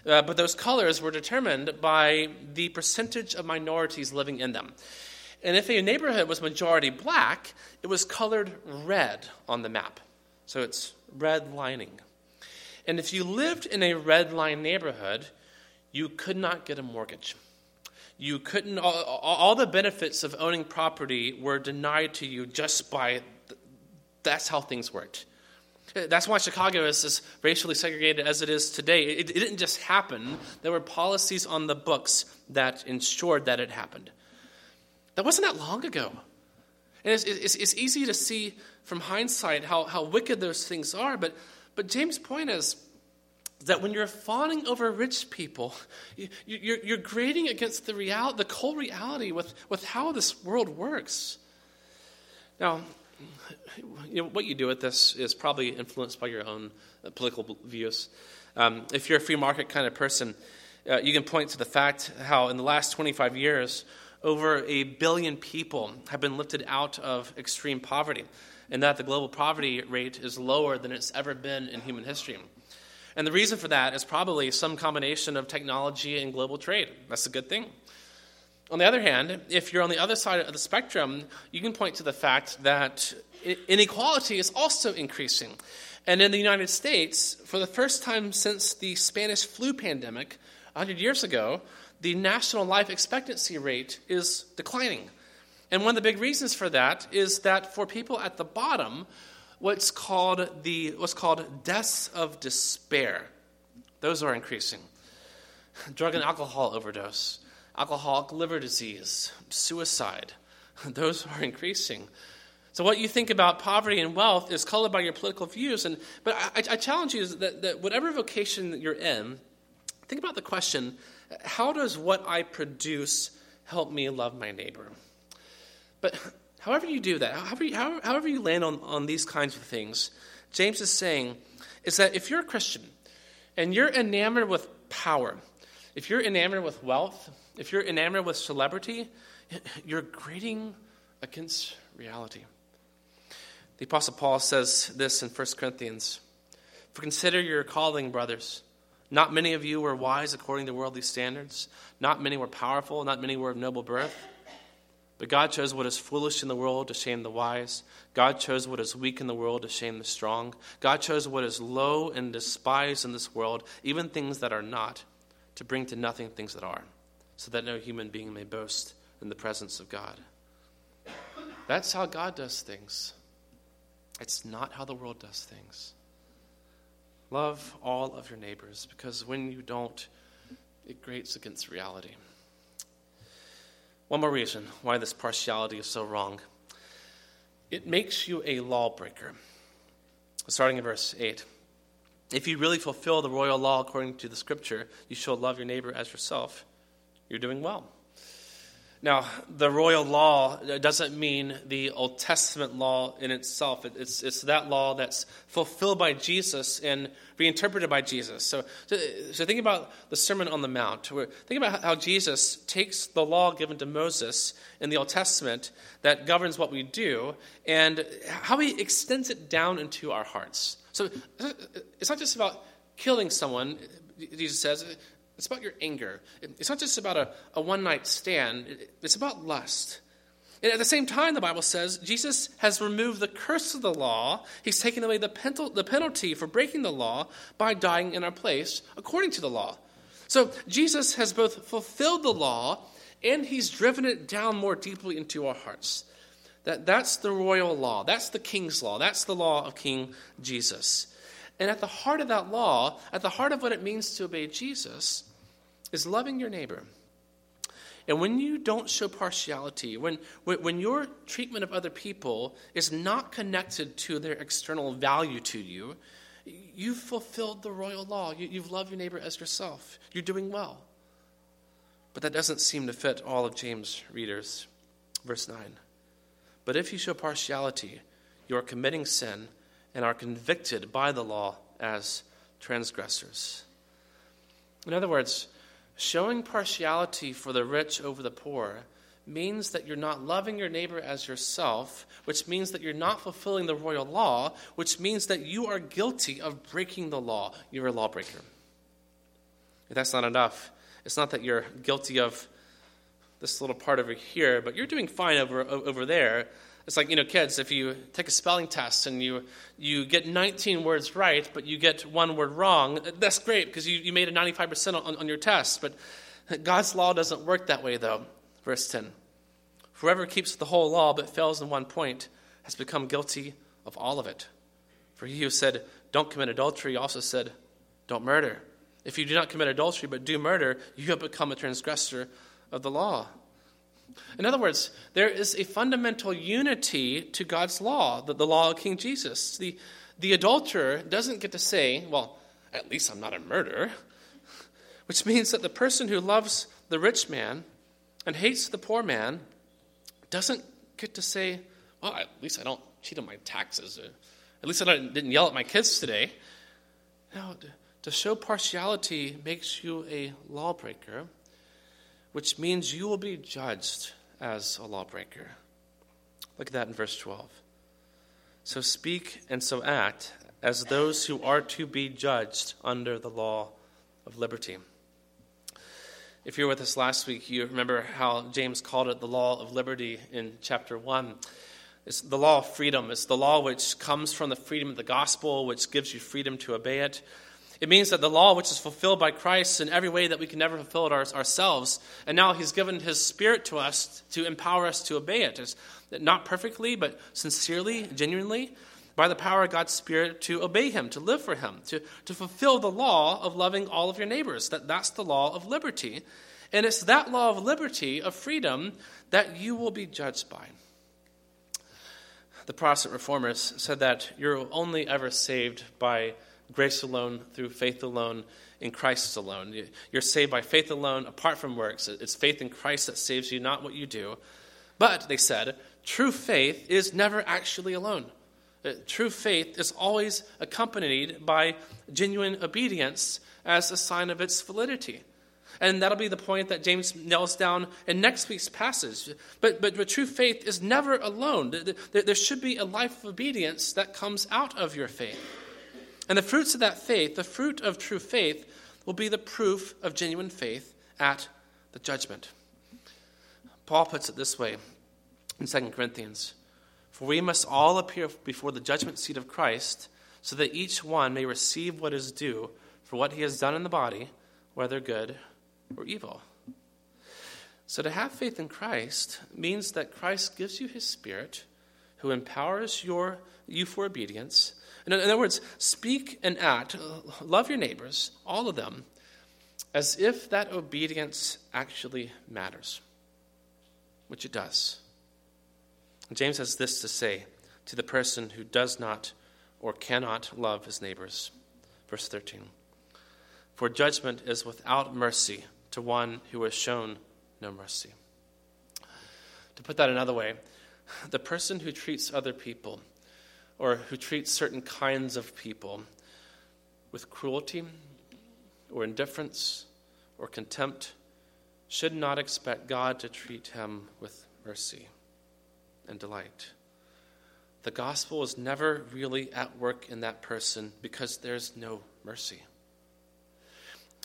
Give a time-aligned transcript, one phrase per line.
[0.06, 4.72] Uh, but those colors were determined by the percentage of minorities living in them.
[5.42, 9.98] And if a neighborhood was majority black, it was colored red on the map.
[10.46, 11.90] So it's redlining.
[12.86, 15.26] And if you lived in a red line neighborhood,
[15.90, 17.36] you could not get a mortgage.
[18.18, 23.22] You couldn't, all, all the benefits of owning property were denied to you just by
[24.24, 25.26] that's how things worked.
[25.92, 29.04] That's why Chicago is as racially segregated as it is today.
[29.04, 33.70] It, it, didn't just happen, there were policies on the books that ensured that it
[33.70, 34.10] happened.
[35.14, 36.10] That wasn't that long ago.
[37.04, 41.16] And it's, it's, it's easy to see from hindsight how, how wicked those things are.
[41.16, 41.36] But,
[41.74, 42.76] but James' point is
[43.66, 45.74] that when you're fawning over rich people,
[46.16, 50.68] you, you're, you're grading against the, real, the cold reality with, with how this world
[50.68, 51.38] works.
[52.60, 52.82] Now,
[54.08, 56.70] you know, what you do with this is probably influenced by your own
[57.04, 58.08] uh, political views.
[58.56, 60.34] Um, if you're a free market kind of person,
[60.88, 63.84] uh, you can point to the fact how in the last 25 years,
[64.24, 68.24] over a billion people have been lifted out of extreme poverty
[68.70, 72.38] and that the global poverty rate is lower than it's ever been in human history.
[73.14, 76.88] And the reason for that is probably some combination of technology and global trade.
[77.08, 77.66] That's a good thing.
[78.70, 81.74] On the other hand, if you're on the other side of the spectrum, you can
[81.74, 83.12] point to the fact that
[83.68, 85.52] inequality is also increasing.
[86.06, 90.38] And in the United States, for the first time since the Spanish flu pandemic
[90.72, 91.60] 100 years ago,
[92.00, 95.10] the national life expectancy rate is declining.
[95.70, 99.06] And one of the big reasons for that is that for people at the bottom,
[99.58, 103.26] what's called the what's called deaths of despair,
[104.00, 104.80] those are increasing.
[105.94, 107.40] Drug and alcohol overdose,
[107.76, 110.34] alcoholic liver disease, suicide,
[110.84, 112.08] those are increasing.
[112.72, 115.84] So what you think about poverty and wealth is colored by your political views.
[115.84, 119.38] And but I, I challenge you that, that whatever vocation you're in,
[120.08, 120.98] think about the question:
[121.42, 123.30] How does what I produce
[123.64, 124.90] help me love my neighbor?
[126.00, 126.18] But
[126.60, 130.10] however you do that, however you, however you land on, on these kinds of things,
[130.52, 131.36] James is saying
[131.82, 132.82] is that if you're a Christian
[133.56, 135.36] and you're enamored with power,
[135.94, 139.08] if you're enamored with wealth, if you're enamored with celebrity,
[139.86, 140.74] you're grating
[141.22, 142.44] against reality.
[143.78, 146.20] The Apostle Paul says this in 1 Corinthians
[146.92, 148.62] For consider your calling, brothers.
[149.14, 151.68] Not many of you were wise according to worldly standards,
[152.00, 154.12] not many were powerful, not many were of noble birth.
[155.18, 157.84] But God chose what is foolish in the world to shame the wise.
[158.14, 160.52] God chose what is weak in the world to shame the strong.
[160.80, 165.04] God chose what is low and despised in this world, even things that are not,
[165.54, 166.82] to bring to nothing things that are,
[167.36, 170.18] so that no human being may boast in the presence of God.
[171.68, 173.12] That's how God does things.
[174.20, 175.92] It's not how the world does things.
[177.34, 180.06] Love all of your neighbors, because when you don't,
[180.86, 182.12] it grates against reality.
[184.06, 186.38] One more reason why this partiality is so wrong
[187.72, 189.32] it makes you a lawbreaker.
[190.46, 191.44] Starting in verse 8.
[192.32, 195.66] If you really fulfill the royal law according to the scripture, you shall love your
[195.66, 196.64] neighbor as yourself,
[197.28, 197.88] you're doing well.
[199.04, 203.84] Now, the royal law doesn't mean the Old Testament law in itself.
[203.84, 208.46] It's, it's that law that's fulfilled by Jesus and reinterpreted by Jesus.
[208.46, 211.04] So, so think about the Sermon on the Mount.
[211.04, 216.24] Think about how Jesus takes the law given to Moses in the Old Testament that
[216.24, 217.34] governs what we do
[217.66, 220.78] and how he extends it down into our hearts.
[220.92, 221.10] So
[222.00, 222.64] it's not just about
[222.96, 223.76] killing someone,
[224.18, 224.96] Jesus says.
[225.36, 226.20] It's about your anger.
[226.42, 228.66] It's not just about a, a one night stand,
[229.02, 230.00] it's about lust.
[230.62, 233.92] And at the same time, the Bible says Jesus has removed the curse of the
[233.92, 234.44] law.
[234.62, 235.28] He's taken away the,
[235.74, 237.26] the penalty for breaking the law
[237.58, 239.76] by dying in our place according to the law.
[240.26, 242.80] So Jesus has both fulfilled the law
[243.22, 246.04] and he's driven it down more deeply into our hearts.
[246.64, 248.04] That, that's the royal law.
[248.04, 248.98] That's the king's law.
[248.98, 251.08] That's the law of King Jesus.
[251.58, 254.24] And at the heart of that law, at the heart of what it means to
[254.24, 255.24] obey Jesus,
[255.92, 256.82] is loving your neighbor.
[258.06, 263.32] And when you don't show partiality, when, when your treatment of other people is not
[263.32, 265.96] connected to their external value to you,
[266.44, 268.32] you've fulfilled the royal law.
[268.32, 269.98] You, you've loved your neighbor as yourself.
[270.12, 270.82] You're doing well.
[272.12, 274.66] But that doesn't seem to fit all of James' readers.
[275.24, 275.58] Verse 9.
[276.66, 278.00] But if you show partiality,
[278.48, 279.48] you are committing sin
[279.94, 282.22] and are convicted by the law as
[282.60, 283.64] transgressors.
[284.86, 285.48] In other words,
[285.96, 288.80] showing partiality for the rich over the poor
[289.26, 293.66] means that you're not loving your neighbor as yourself, which means that you're not fulfilling
[293.66, 297.54] the royal law, which means that you are guilty of breaking the law.
[297.70, 298.40] You're a lawbreaker.
[299.88, 300.70] If that's not enough,
[301.04, 302.46] it's not that you're guilty of
[303.40, 306.48] this little part over here, but you're doing fine over, over there.
[306.86, 309.44] It's like, you know, kids, if you take a spelling test and you,
[309.78, 313.98] you get 19 words right, but you get one word wrong, that's great because you,
[313.98, 315.80] you made a 95% on, on your test.
[315.80, 315.94] But
[316.62, 318.26] God's law doesn't work that way, though.
[318.64, 319.12] Verse 10
[319.94, 322.28] Whoever keeps the whole law but fails in one point
[322.64, 323.54] has become guilty
[323.86, 324.48] of all of it.
[325.14, 327.52] For he who said, Don't commit adultery, also said,
[328.08, 328.60] Don't murder.
[329.04, 332.28] If you do not commit adultery but do murder, you have become a transgressor
[332.72, 333.28] of the law.
[334.38, 338.78] In other words, there is a fundamental unity to God's law, the, the law of
[338.78, 339.58] King Jesus.
[339.58, 339.78] The,
[340.18, 342.38] the adulterer doesn't get to say, well,
[342.72, 343.90] at least I'm not a murderer,
[345.06, 347.64] which means that the person who loves the rich man
[348.26, 349.40] and hates the poor man
[350.30, 350.64] doesn't
[350.96, 351.60] get to say,
[352.00, 353.98] well, at least I don't cheat on my taxes.
[353.98, 354.06] Or
[354.62, 356.32] at least I didn't yell at my kids today.
[357.34, 357.54] No,
[358.02, 361.24] to show partiality makes you a lawbreaker
[362.34, 365.52] which means you will be judged as a lawbreaker.
[366.58, 367.48] Look at that in verse 12.
[368.64, 373.68] So speak and so act as those who are to be judged under the law
[374.26, 374.78] of liberty.
[376.44, 379.62] If you were with us last week, you remember how James called it the law
[379.62, 381.36] of liberty in chapter 1.
[382.04, 383.12] It's the law of freedom.
[383.12, 386.58] It's the law which comes from the freedom of the gospel, which gives you freedom
[386.58, 387.22] to obey it.
[387.84, 390.46] It means that the law, which is fulfilled by Christ in every way that we
[390.46, 394.86] can never fulfill it ourselves, and now He's given His Spirit to us to empower
[394.86, 395.58] us to obey it.
[395.58, 395.76] It's
[396.10, 398.74] not perfectly, but sincerely, genuinely,
[399.16, 402.32] by the power of God's Spirit to obey Him, to live for Him, to, to
[402.32, 404.70] fulfill the law of loving all of your neighbors.
[404.70, 406.22] That, that's the law of liberty.
[406.72, 408.94] And it's that law of liberty, of freedom,
[409.28, 410.68] that you will be judged by.
[412.64, 416.32] The Protestant reformers said that you're only ever saved by
[416.72, 418.44] grace alone, through faith alone,
[418.80, 419.74] in Christ alone.
[420.12, 422.08] You're saved by faith alone, apart from works.
[422.08, 424.36] It's faith in Christ that saves you, not what you do.
[424.98, 428.26] But, they said, true faith is never actually alone.
[428.84, 431.74] Uh, true faith is always accompanied by
[432.12, 435.22] genuine obedience as a sign of its validity.
[435.80, 439.34] And that'll be the point that James nails down in next week's passage.
[439.60, 441.70] But, but, but true faith is never alone.
[442.12, 445.40] There, there should be a life of obedience that comes out of your faith.
[446.28, 448.66] And the fruits of that faith, the fruit of true faith,
[449.04, 451.48] will be the proof of genuine faith at
[451.92, 452.50] the judgment.
[453.86, 454.76] Paul puts it this way
[455.60, 456.54] in 2 Corinthians
[457.10, 460.08] For we must all appear before the judgment seat of Christ,
[460.40, 462.70] so that each one may receive what is due
[463.02, 464.30] for what he has done in the body,
[464.74, 465.36] whether good
[465.96, 466.42] or evil.
[467.86, 471.64] So to have faith in Christ means that Christ gives you his Spirit,
[472.16, 474.74] who empowers your, you for obedience
[475.06, 476.96] in other words, speak and act,
[477.42, 479.04] love your neighbors, all of them,
[479.92, 483.00] as if that obedience actually matters,
[484.28, 485.00] which it does.
[486.32, 487.44] James has this to say
[487.84, 489.32] to the person who does not
[489.78, 491.50] or cannot love his neighbors.
[492.08, 492.60] Verse 13
[493.76, 497.18] For judgment is without mercy to one who has shown
[497.60, 498.14] no mercy.
[499.76, 500.54] To put that another way,
[501.28, 503.00] the person who treats other people
[503.78, 506.02] or who treats certain kinds of people
[507.12, 507.84] with cruelty
[508.92, 509.86] or indifference
[510.38, 511.12] or contempt
[511.88, 515.08] should not expect God to treat him with mercy
[516.08, 516.72] and delight.
[517.82, 522.62] The gospel is never really at work in that person because there's no mercy.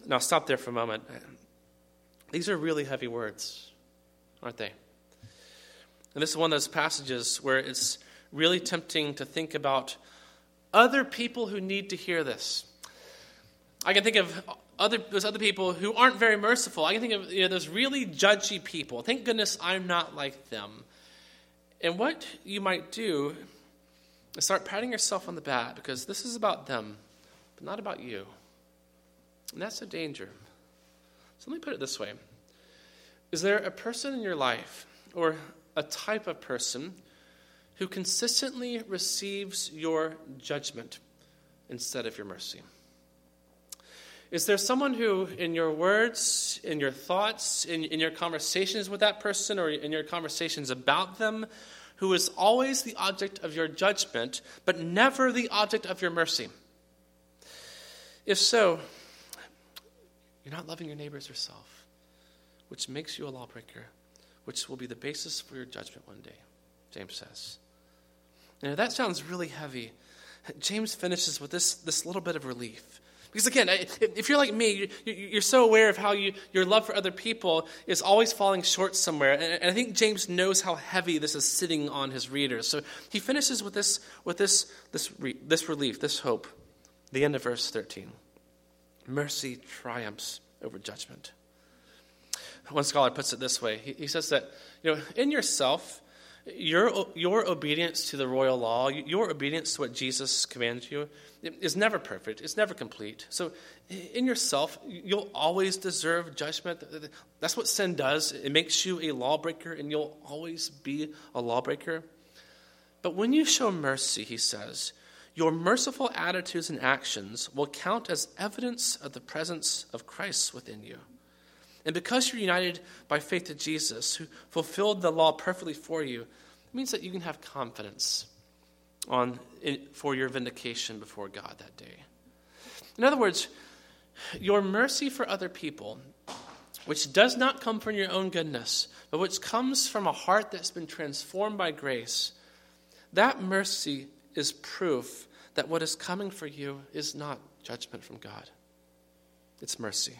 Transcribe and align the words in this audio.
Now, 0.08 0.20
stop 0.20 0.48
there 0.48 0.58
for 0.58 0.70
a 0.70 0.74
moment. 0.74 1.04
These 2.32 2.48
are 2.48 2.58
really 2.58 2.86
heavy 2.86 3.08
words, 3.08 3.72
aren't 4.42 4.58
they? 4.58 4.72
And 6.14 6.24
this 6.24 6.32
is 6.32 6.38
one 6.38 6.52
of 6.52 6.56
those 6.56 6.68
passages 6.68 7.44
where 7.44 7.60
it's 7.60 7.98
really 8.32 8.60
tempting 8.60 9.13
to 9.15 9.26
think 9.26 9.56
about 9.56 9.98
other 10.74 11.04
people 11.04 11.48
who 11.48 11.60
need 11.60 11.89
to 11.89 11.96
hear 11.96 12.24
this. 12.24 12.65
I 13.86 13.94
can 13.94 14.04
think 14.04 14.18
of 14.18 14.44
other, 14.78 14.98
those 14.98 15.26
other 15.26 15.39
people 15.39 15.74
who 15.74 15.94
aren't 15.94 16.18
very 16.18 16.38
merciful. 16.38 16.86
I 16.86 16.94
can 16.94 17.02
think 17.02 17.13
of 17.13 17.32
you 17.32 17.42
know, 17.44 17.48
those 17.48 17.68
really 17.68 18.06
judgy 18.06 18.63
people. 18.63 19.02
Thank 19.02 19.26
goodness 19.26 19.58
I'm 19.62 19.88
not 19.88 20.15
like 20.15 20.50
them. 20.50 20.84
And 21.82 21.98
what 21.98 22.26
you 22.44 22.62
might 22.62 22.92
do 22.92 23.36
is 24.38 24.46
start 24.46 24.65
patting 24.65 24.92
yourself 24.92 25.28
on 25.28 25.36
the 25.36 25.42
back 25.42 25.76
because 25.76 26.06
this 26.06 26.26
is 26.26 26.36
about 26.36 26.68
them, 26.68 26.98
but 27.56 27.65
not 27.65 27.80
about 27.80 28.00
you. 28.00 28.26
And 29.54 29.62
that's 29.62 29.82
a 29.82 29.86
danger. 29.86 30.30
So 31.39 31.52
let 31.52 31.56
me 31.56 31.62
put 31.62 31.74
it 31.74 31.80
this 31.80 32.00
way 32.00 32.12
Is 33.32 33.42
there 33.42 33.58
a 33.58 33.72
person 33.72 34.13
in 34.13 34.22
your 34.22 34.36
life 34.36 34.86
or 35.13 35.36
a 35.76 35.84
type 35.84 36.28
of 36.28 36.42
person 36.42 36.94
who 37.80 37.88
consistently 37.88 38.82
receives 38.88 39.72
your 39.74 40.18
judgment 40.38 41.00
instead 41.70 42.06
of 42.06 42.18
your 42.18 42.28
mercy? 42.28 42.62
Is 44.32 44.46
there 44.46 44.58
someone 44.58 44.94
who, 44.94 45.28
in 45.38 45.56
your 45.56 45.72
words, 45.72 46.60
in 46.63 46.82
your 46.82 46.92
thoughts, 46.92 47.63
in, 47.63 47.86
in 47.86 48.02
your 48.02 48.12
conversations 48.12 48.89
with 48.89 49.00
that 49.00 49.22
person, 49.22 49.58
or 49.58 49.70
in 49.70 49.94
your 49.94 50.04
conversations 50.04 50.70
about 50.70 51.18
them, 51.20 51.46
who 51.96 52.13
is 52.13 52.28
always 52.38 52.84
the 52.84 52.96
object 52.98 53.39
of 53.39 53.56
your 53.56 53.70
judgment, 53.70 54.42
but 54.65 54.80
never 54.80 55.32
the 55.32 55.48
object 55.48 55.86
of 55.86 56.02
your 56.02 56.12
mercy? 56.12 56.50
If 58.26 58.38
so, 58.38 58.80
you're 60.44 60.54
not 60.54 60.68
loving 60.68 60.88
your 60.88 60.98
neighbors 60.98 61.30
yourself, 61.30 61.86
which 62.68 62.89
makes 62.89 63.18
you 63.18 63.26
a 63.26 63.30
lawbreaker, 63.30 63.86
which 64.44 64.68
will 64.68 64.78
be 64.78 64.86
the 64.86 64.96
basis 64.96 65.39
for 65.39 65.56
your 65.56 65.65
judgment 65.65 66.06
one 66.08 66.20
day, 66.20 66.36
James 66.92 67.15
says. 67.15 67.58
Now, 68.62 68.76
that 68.76 68.91
sounds 68.91 69.24
really 69.24 69.48
heavy. 69.48 69.91
James 70.60 70.95
finishes 70.95 71.39
with 71.39 71.52
this, 71.52 71.76
this 71.76 72.06
little 72.06 72.22
bit 72.22 72.36
of 72.36 72.45
relief. 72.45 73.00
Because 73.32 73.45
again, 73.45 73.69
if 73.69 74.28
you're 74.28 74.39
like 74.39 74.54
me, 74.54 74.89
you're 75.06 75.41
so 75.41 75.63
aware 75.63 75.89
of 75.89 75.98
how 75.98 76.13
you, 76.13 76.34
your 76.52 76.65
love 76.65 76.88
for 76.88 76.95
other 76.95 77.12
people 77.12 77.67
is 77.86 78.02
always 78.02 78.34
falling 78.34 78.63
short 78.63 78.95
somewhere. 78.95 79.34
And 79.34 79.69
I 79.69 79.74
think 79.74 79.93
James 79.93 80.28
knows 80.28 80.62
how 80.62 80.76
heavy 80.76 81.19
this 81.19 81.36
is 81.36 81.48
sitting 81.48 81.89
on 81.89 82.10
his 82.10 82.30
readers. 82.30 82.67
So 82.67 82.82
he 83.10 83.19
finishes 83.19 83.62
with 83.62 83.76
this, 83.76 84.00
with 84.26 84.38
this, 84.38 84.72
this, 84.91 85.12
this 85.45 85.69
relief, 85.69 86.00
this 86.00 86.19
hope. 86.19 86.48
The 87.12 87.24
end 87.24 87.36
of 87.36 87.43
verse 87.43 87.69
13. 87.69 88.12
Mercy 89.06 89.58
triumphs 89.58 90.39
over 90.63 90.80
judgment. 90.80 91.32
One 92.69 92.84
scholar 92.84 93.12
puts 93.12 93.34
it 93.34 93.39
this 93.39 93.62
way. 93.62 93.78
He, 93.78 93.93
he 93.93 94.08
says 94.08 94.30
that, 94.30 94.52
you 94.84 94.95
know, 94.95 95.02
in 95.15 95.32
yourself, 95.32 96.02
your, 96.45 97.08
your 97.15 97.47
obedience 97.47 98.10
to 98.12 98.17
the 98.17 98.28
royal 98.28 98.58
law, 98.58 98.88
your 98.88 99.30
obedience 99.30 99.75
to 99.75 99.82
what 99.82 99.93
Jesus 99.93 100.45
commanded 100.45 100.89
you, 100.89 101.10
is 101.41 101.75
never 101.75 101.99
perfect. 101.99 102.41
It's 102.41 102.58
never 102.58 102.73
complete. 102.73 103.25
So, 103.30 103.52
in 104.13 104.25
yourself, 104.25 104.78
you'll 104.86 105.30
always 105.34 105.78
deserve 105.78 106.36
judgment. 106.36 106.84
That's 107.39 107.56
what 107.56 107.67
sin 107.67 107.95
does. 107.95 108.32
It 108.32 108.52
makes 108.52 108.86
you 108.86 108.99
a 109.02 109.12
lawbreaker, 109.12 109.73
and 109.73 109.89
you'll 109.89 110.17
always 110.25 110.69
be 110.69 111.13
a 111.34 111.41
lawbreaker. 111.41 112.04
But 113.02 113.15
when 113.15 113.32
you 113.32 113.45
show 113.45 113.71
mercy, 113.71 114.23
he 114.23 114.38
says, 114.38 114.93
your 115.34 115.52
merciful 115.52 116.12
attitudes 116.15 116.69
and 116.69 116.82
actions 116.82 117.54
will 117.56 117.67
count 117.67 118.10
as 118.10 118.28
evidence 118.38 118.97
of 118.97 119.13
the 119.13 119.21
presence 119.21 119.86
of 119.93 120.06
Christ 120.06 120.54
within 120.54 120.84
you. 120.84 120.97
And 121.89 121.93
because 121.95 122.32
you're 122.32 122.39
united 122.39 122.82
by 123.08 123.17
faith 123.17 123.45
to 123.45 123.56
Jesus, 123.56 124.13
who 124.13 124.28
fulfilled 124.52 125.02
the 125.02 125.12
law 125.12 125.32
perfectly 125.32 125.73
for 125.73 126.04
you, 126.04 126.21
it 126.21 126.28
means 126.71 126.91
that 126.91 127.02
you 127.02 127.10
can 127.10 127.21
have 127.21 127.41
confidence 127.41 128.28
on, 129.08 129.39
for 129.93 130.13
your 130.13 130.30
vindication 130.30 130.99
before 130.99 131.30
God 131.30 131.56
that 131.58 131.75
day. 131.78 131.95
In 132.95 133.04
other 133.04 133.17
words, 133.17 133.47
your 134.39 134.62
mercy 134.62 135.10
for 135.10 135.28
other 135.28 135.49
people, 135.49 135.97
which 136.86 137.12
does 137.12 137.36
not 137.36 137.60
come 137.60 137.80
from 137.80 137.95
your 137.95 138.12
own 138.12 138.30
goodness, 138.30 138.88
but 139.10 139.17
which 139.17 139.41
comes 139.41 139.88
from 139.88 140.06
a 140.06 140.12
heart 140.12 140.52
that's 140.52 140.69
been 140.69 140.86
transformed 140.86 141.58
by 141.58 141.71
grace, 141.71 142.34
that 143.13 143.41
mercy 143.41 144.10
is 144.36 144.52
proof 144.52 145.28
that 145.56 145.67
what 145.67 145.82
is 145.82 145.95
coming 145.95 146.30
for 146.30 146.45
you 146.45 146.82
is 146.93 147.15
not 147.15 147.39
judgment 147.63 148.04
from 148.04 148.17
God, 148.17 148.47
it's 149.60 149.80
mercy. 149.80 150.19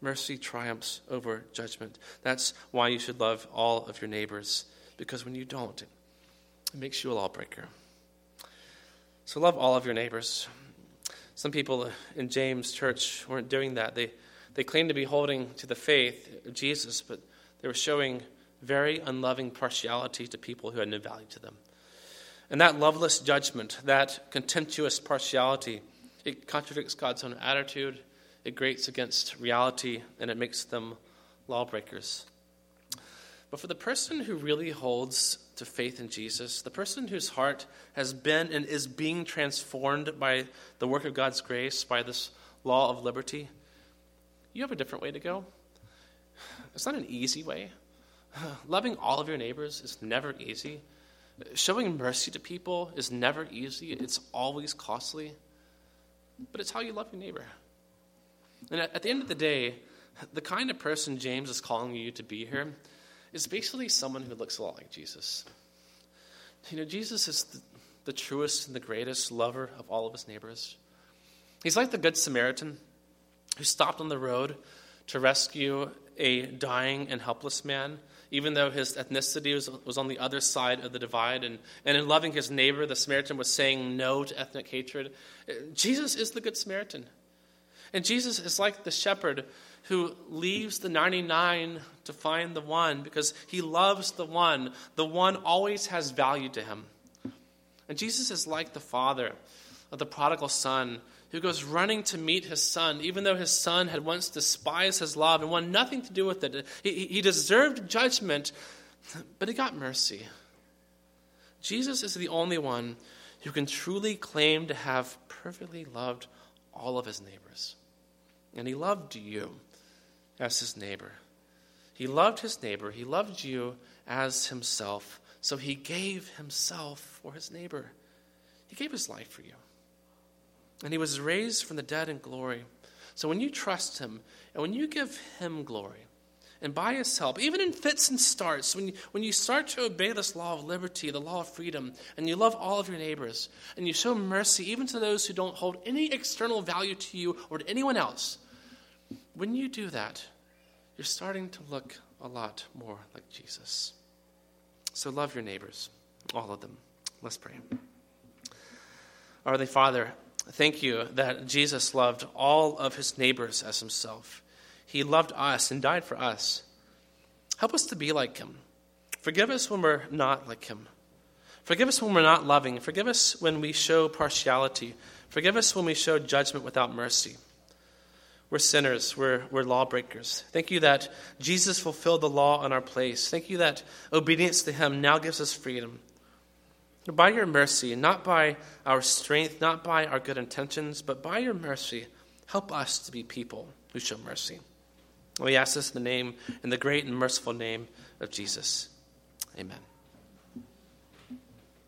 Mercy 0.00 0.36
triumphs 0.36 1.00
over 1.10 1.44
judgment. 1.52 1.98
That's 2.22 2.52
why 2.70 2.88
you 2.88 2.98
should 2.98 3.18
love 3.18 3.46
all 3.52 3.86
of 3.86 4.00
your 4.00 4.08
neighbors, 4.08 4.66
because 4.96 5.24
when 5.24 5.34
you 5.34 5.44
don't, 5.44 5.80
it 5.80 5.88
makes 6.74 7.02
you 7.02 7.12
a 7.12 7.14
lawbreaker. 7.14 7.64
So 9.24 9.40
love 9.40 9.56
all 9.56 9.74
of 9.74 9.84
your 9.84 9.94
neighbors. 9.94 10.48
Some 11.34 11.50
people 11.50 11.90
in 12.14 12.28
James' 12.28 12.72
church 12.72 13.26
weren't 13.28 13.48
doing 13.48 13.74
that. 13.74 13.94
They, 13.94 14.12
they 14.54 14.64
claimed 14.64 14.88
to 14.88 14.94
be 14.94 15.04
holding 15.04 15.52
to 15.54 15.66
the 15.66 15.74
faith 15.74 16.46
of 16.46 16.54
Jesus, 16.54 17.02
but 17.02 17.20
they 17.60 17.68
were 17.68 17.74
showing 17.74 18.22
very 18.62 19.00
unloving 19.00 19.50
partiality 19.50 20.26
to 20.28 20.38
people 20.38 20.70
who 20.70 20.78
had 20.78 20.88
no 20.88 20.98
value 20.98 21.26
to 21.30 21.38
them. 21.38 21.56
And 22.50 22.60
that 22.60 22.78
loveless 22.78 23.18
judgment, 23.18 23.80
that 23.84 24.30
contemptuous 24.30 25.00
partiality, 25.00 25.80
it 26.24 26.46
contradicts 26.46 26.94
God's 26.94 27.24
own 27.24 27.34
attitude 27.34 27.98
it 28.46 28.54
grates 28.54 28.86
against 28.86 29.40
reality 29.40 30.02
and 30.20 30.30
it 30.30 30.36
makes 30.36 30.62
them 30.62 30.96
lawbreakers. 31.48 32.26
But 33.50 33.58
for 33.58 33.66
the 33.66 33.74
person 33.74 34.20
who 34.20 34.36
really 34.36 34.70
holds 34.70 35.38
to 35.56 35.64
faith 35.64 35.98
in 35.98 36.08
Jesus, 36.08 36.62
the 36.62 36.70
person 36.70 37.08
whose 37.08 37.30
heart 37.30 37.66
has 37.94 38.12
been 38.12 38.52
and 38.52 38.64
is 38.64 38.86
being 38.86 39.24
transformed 39.24 40.20
by 40.20 40.44
the 40.78 40.86
work 40.86 41.04
of 41.04 41.12
God's 41.12 41.40
grace, 41.40 41.82
by 41.82 42.04
this 42.04 42.30
law 42.62 42.88
of 42.88 43.02
liberty, 43.02 43.48
you 44.52 44.62
have 44.62 44.70
a 44.70 44.76
different 44.76 45.02
way 45.02 45.10
to 45.10 45.20
go. 45.20 45.44
It's 46.72 46.86
not 46.86 46.94
an 46.94 47.06
easy 47.08 47.42
way. 47.42 47.72
Loving 48.68 48.96
all 48.98 49.18
of 49.18 49.26
your 49.28 49.38
neighbors 49.38 49.80
is 49.80 49.98
never 50.00 50.36
easy. 50.38 50.80
Showing 51.54 51.96
mercy 51.96 52.30
to 52.30 52.38
people 52.38 52.92
is 52.94 53.10
never 53.10 53.48
easy, 53.50 53.92
it's 53.92 54.20
always 54.32 54.72
costly. 54.72 55.32
But 56.52 56.60
it's 56.60 56.70
how 56.70 56.80
you 56.80 56.92
love 56.92 57.08
your 57.12 57.20
neighbor. 57.20 57.44
And 58.70 58.80
at, 58.80 59.02
the 59.02 59.10
end 59.10 59.22
of 59.22 59.28
the 59.28 59.34
day, 59.34 59.76
the 60.32 60.40
kind 60.40 60.70
of 60.70 60.78
person 60.78 61.18
James 61.18 61.50
is 61.50 61.60
calling 61.60 61.94
you 61.94 62.10
to 62.12 62.22
be 62.22 62.44
here 62.44 62.74
is 63.32 63.46
basically 63.46 63.88
someone 63.88 64.22
who 64.22 64.34
looks 64.34 64.58
a 64.58 64.62
lot 64.62 64.76
like 64.76 64.90
Jesus. 64.90 65.44
You 66.70 66.78
know, 66.78 66.84
Jesus 66.84 67.28
is 67.28 67.44
the, 67.44 67.60
the 68.06 68.12
truest 68.12 68.66
and 68.66 68.74
the 68.74 68.80
greatest 68.80 69.30
lover 69.30 69.70
of 69.78 69.88
all 69.88 70.06
of 70.06 70.12
his 70.12 70.26
neighbors. 70.26 70.76
He's 71.62 71.76
like 71.76 71.90
the 71.90 71.98
Good 71.98 72.16
Samaritan 72.16 72.78
who 73.56 73.64
stopped 73.64 74.00
on 74.00 74.08
the 74.08 74.18
road 74.18 74.56
to 75.08 75.20
rescue 75.20 75.90
a 76.16 76.46
dying 76.46 77.08
and 77.10 77.20
helpless 77.20 77.64
man, 77.64 77.98
even 78.30 78.54
though 78.54 78.70
his 78.70 78.96
ethnicity 78.96 79.54
was, 79.54 79.70
was 79.84 79.98
on 79.98 80.08
the 80.08 80.18
other 80.18 80.40
side 80.40 80.80
of 80.80 80.92
the 80.92 80.98
divide. 80.98 81.44
And, 81.44 81.58
and 81.84 81.96
in 81.96 82.08
loving 82.08 82.32
his 82.32 82.50
neighbor, 82.50 82.86
the 82.86 82.96
Samaritan 82.96 83.36
was 83.36 83.52
saying 83.52 83.96
no 83.96 84.24
to 84.24 84.38
ethnic 84.38 84.68
hatred. 84.68 85.12
Uh, 85.48 85.52
Jesus 85.74 86.14
is 86.14 86.32
the 86.32 86.40
Good 86.40 86.56
Samaritan. 86.56 87.06
And 87.92 88.04
Jesus 88.04 88.38
is 88.38 88.58
like 88.58 88.84
the 88.84 88.90
shepherd 88.90 89.44
who 89.84 90.14
leaves 90.28 90.80
the 90.80 90.88
99 90.88 91.80
to 92.04 92.12
find 92.12 92.54
the 92.54 92.60
one 92.60 93.02
because 93.02 93.34
he 93.46 93.60
loves 93.60 94.12
the 94.12 94.24
one. 94.24 94.72
The 94.96 95.04
one 95.04 95.36
always 95.36 95.86
has 95.86 96.10
value 96.10 96.48
to 96.50 96.62
him. 96.62 96.86
And 97.88 97.96
Jesus 97.96 98.30
is 98.30 98.46
like 98.46 98.72
the 98.72 98.80
father 98.80 99.32
of 99.92 99.98
the 99.98 100.06
prodigal 100.06 100.48
son 100.48 101.00
who 101.30 101.40
goes 101.40 101.64
running 101.64 102.02
to 102.04 102.18
meet 102.18 102.44
his 102.44 102.62
son, 102.62 103.00
even 103.00 103.24
though 103.24 103.36
his 103.36 103.50
son 103.50 103.88
had 103.88 104.04
once 104.04 104.28
despised 104.28 105.00
his 105.00 105.16
love 105.16 105.42
and 105.42 105.50
wanted 105.50 105.70
nothing 105.70 106.02
to 106.02 106.12
do 106.12 106.24
with 106.24 106.42
it. 106.44 106.66
He, 106.82 107.06
he 107.06 107.20
deserved 107.20 107.88
judgment, 107.88 108.52
but 109.38 109.48
he 109.48 109.54
got 109.54 109.76
mercy. 109.76 110.26
Jesus 111.62 112.02
is 112.02 112.14
the 112.14 112.28
only 112.28 112.58
one 112.58 112.96
who 113.42 113.50
can 113.50 113.66
truly 113.66 114.14
claim 114.14 114.66
to 114.66 114.74
have 114.74 115.16
perfectly 115.28 115.84
loved 115.84 116.26
all 116.80 116.98
of 116.98 117.06
his 117.06 117.20
neighbors. 117.20 117.76
And 118.54 118.66
he 118.66 118.74
loved 118.74 119.14
you 119.14 119.60
as 120.38 120.60
his 120.60 120.76
neighbor. 120.76 121.12
He 121.94 122.06
loved 122.06 122.40
his 122.40 122.62
neighbor, 122.62 122.90
he 122.90 123.04
loved 123.04 123.42
you 123.42 123.76
as 124.06 124.46
himself. 124.46 125.20
So 125.40 125.56
he 125.56 125.74
gave 125.74 126.28
himself 126.36 127.20
for 127.22 127.32
his 127.32 127.50
neighbor. 127.50 127.92
He 128.66 128.74
gave 128.76 128.90
his 128.90 129.08
life 129.08 129.30
for 129.30 129.42
you. 129.42 129.54
And 130.82 130.92
he 130.92 130.98
was 130.98 131.20
raised 131.20 131.64
from 131.64 131.76
the 131.76 131.82
dead 131.82 132.08
in 132.08 132.18
glory. 132.18 132.64
So 133.14 133.28
when 133.28 133.40
you 133.40 133.48
trust 133.48 133.98
him 133.98 134.20
and 134.54 134.60
when 134.60 134.74
you 134.74 134.88
give 134.88 135.18
him 135.38 135.64
glory, 135.64 136.04
and 136.62 136.74
by 136.74 136.94
his 136.94 137.18
help, 137.18 137.38
even 137.38 137.60
in 137.60 137.72
fits 137.72 138.08
and 138.08 138.20
starts, 138.20 138.74
when 138.74 138.88
you, 138.88 138.92
when 139.12 139.22
you 139.22 139.32
start 139.32 139.68
to 139.68 139.82
obey 139.82 140.12
this 140.12 140.34
law 140.34 140.54
of 140.54 140.64
liberty, 140.64 141.10
the 141.10 141.20
law 141.20 141.40
of 141.40 141.48
freedom, 141.48 141.92
and 142.16 142.28
you 142.28 142.36
love 142.36 142.54
all 142.54 142.80
of 142.80 142.88
your 142.88 142.98
neighbors, 142.98 143.48
and 143.76 143.86
you 143.86 143.92
show 143.92 144.14
mercy 144.14 144.70
even 144.70 144.86
to 144.86 144.98
those 144.98 145.26
who 145.26 145.34
don't 145.34 145.54
hold 145.54 145.76
any 145.84 146.12
external 146.12 146.62
value 146.62 146.94
to 146.94 147.18
you 147.18 147.36
or 147.50 147.58
to 147.58 147.68
anyone 147.68 147.96
else, 147.96 148.38
when 149.34 149.54
you 149.54 149.68
do 149.68 149.90
that, 149.90 150.24
you're 150.96 151.04
starting 151.04 151.50
to 151.50 151.60
look 151.68 151.98
a 152.20 152.28
lot 152.28 152.64
more 152.74 152.98
like 153.14 153.28
Jesus. 153.28 153.92
So 154.94 155.10
love 155.10 155.34
your 155.34 155.44
neighbors, 155.44 155.90
all 156.32 156.50
of 156.50 156.60
them. 156.60 156.78
Let's 157.20 157.36
pray. 157.36 157.52
Our 159.44 159.52
Holy 159.52 159.66
Father, 159.66 160.12
thank 160.52 160.82
you 160.82 161.04
that 161.12 161.46
Jesus 161.46 161.94
loved 161.94 162.26
all 162.34 162.78
of 162.78 162.96
his 162.96 163.18
neighbors 163.18 163.62
as 163.62 163.78
himself. 163.78 164.42
He 164.86 165.02
loved 165.02 165.32
us 165.34 165.70
and 165.70 165.82
died 165.82 166.04
for 166.04 166.16
us. 166.16 166.62
Help 167.58 167.74
us 167.74 167.86
to 167.86 167.96
be 167.96 168.12
like 168.12 168.38
him. 168.38 168.56
Forgive 169.20 169.50
us 169.50 169.70
when 169.70 169.82
we're 169.82 170.02
not 170.10 170.46
like 170.46 170.64
him. 170.64 170.88
Forgive 171.64 171.88
us 171.88 172.00
when 172.00 172.14
we're 172.14 172.22
not 172.22 172.46
loving. 172.46 172.78
Forgive 172.78 173.08
us 173.08 173.40
when 173.40 173.60
we 173.60 173.72
show 173.72 174.08
partiality. 174.08 174.94
Forgive 175.30 175.56
us 175.56 175.74
when 175.74 175.84
we 175.84 175.94
show 175.94 176.18
judgment 176.18 176.64
without 176.64 176.94
mercy. 176.94 177.36
We're 178.50 178.60
sinners. 178.60 179.16
We're, 179.16 179.42
we're 179.50 179.64
lawbreakers. 179.64 180.44
Thank 180.52 180.70
you 180.70 180.80
that 180.80 181.08
Jesus 181.40 181.80
fulfilled 181.80 182.20
the 182.20 182.30
law 182.30 182.64
in 182.64 182.72
our 182.72 182.80
place. 182.80 183.28
Thank 183.28 183.50
you 183.50 183.58
that 183.58 183.82
obedience 184.12 184.62
to 184.62 184.72
Him 184.72 185.00
now 185.00 185.18
gives 185.18 185.40
us 185.40 185.52
freedom. 185.52 185.98
By 187.12 187.30
your 187.30 187.46
mercy, 187.46 187.96
not 187.96 188.22
by 188.22 188.56
our 188.84 189.02
strength, 189.02 189.60
not 189.60 189.82
by 189.82 190.06
our 190.06 190.20
good 190.20 190.38
intentions, 190.38 191.02
but 191.02 191.22
by 191.22 191.38
your 191.38 191.54
mercy, 191.54 192.06
help 192.46 192.70
us 192.70 193.00
to 193.00 193.12
be 193.12 193.24
people 193.24 193.68
who 193.92 193.98
show 193.98 194.18
mercy. 194.18 194.60
We 195.40 195.56
ask 195.56 195.74
this 195.74 195.90
in 195.90 196.02
the 196.02 196.08
name, 196.08 196.34
in 196.62 196.70
the 196.70 196.78
great 196.78 197.04
and 197.04 197.14
merciful 197.14 197.52
name 197.52 197.88
of 198.20 198.30
Jesus. 198.30 198.88
Amen. 199.58 199.78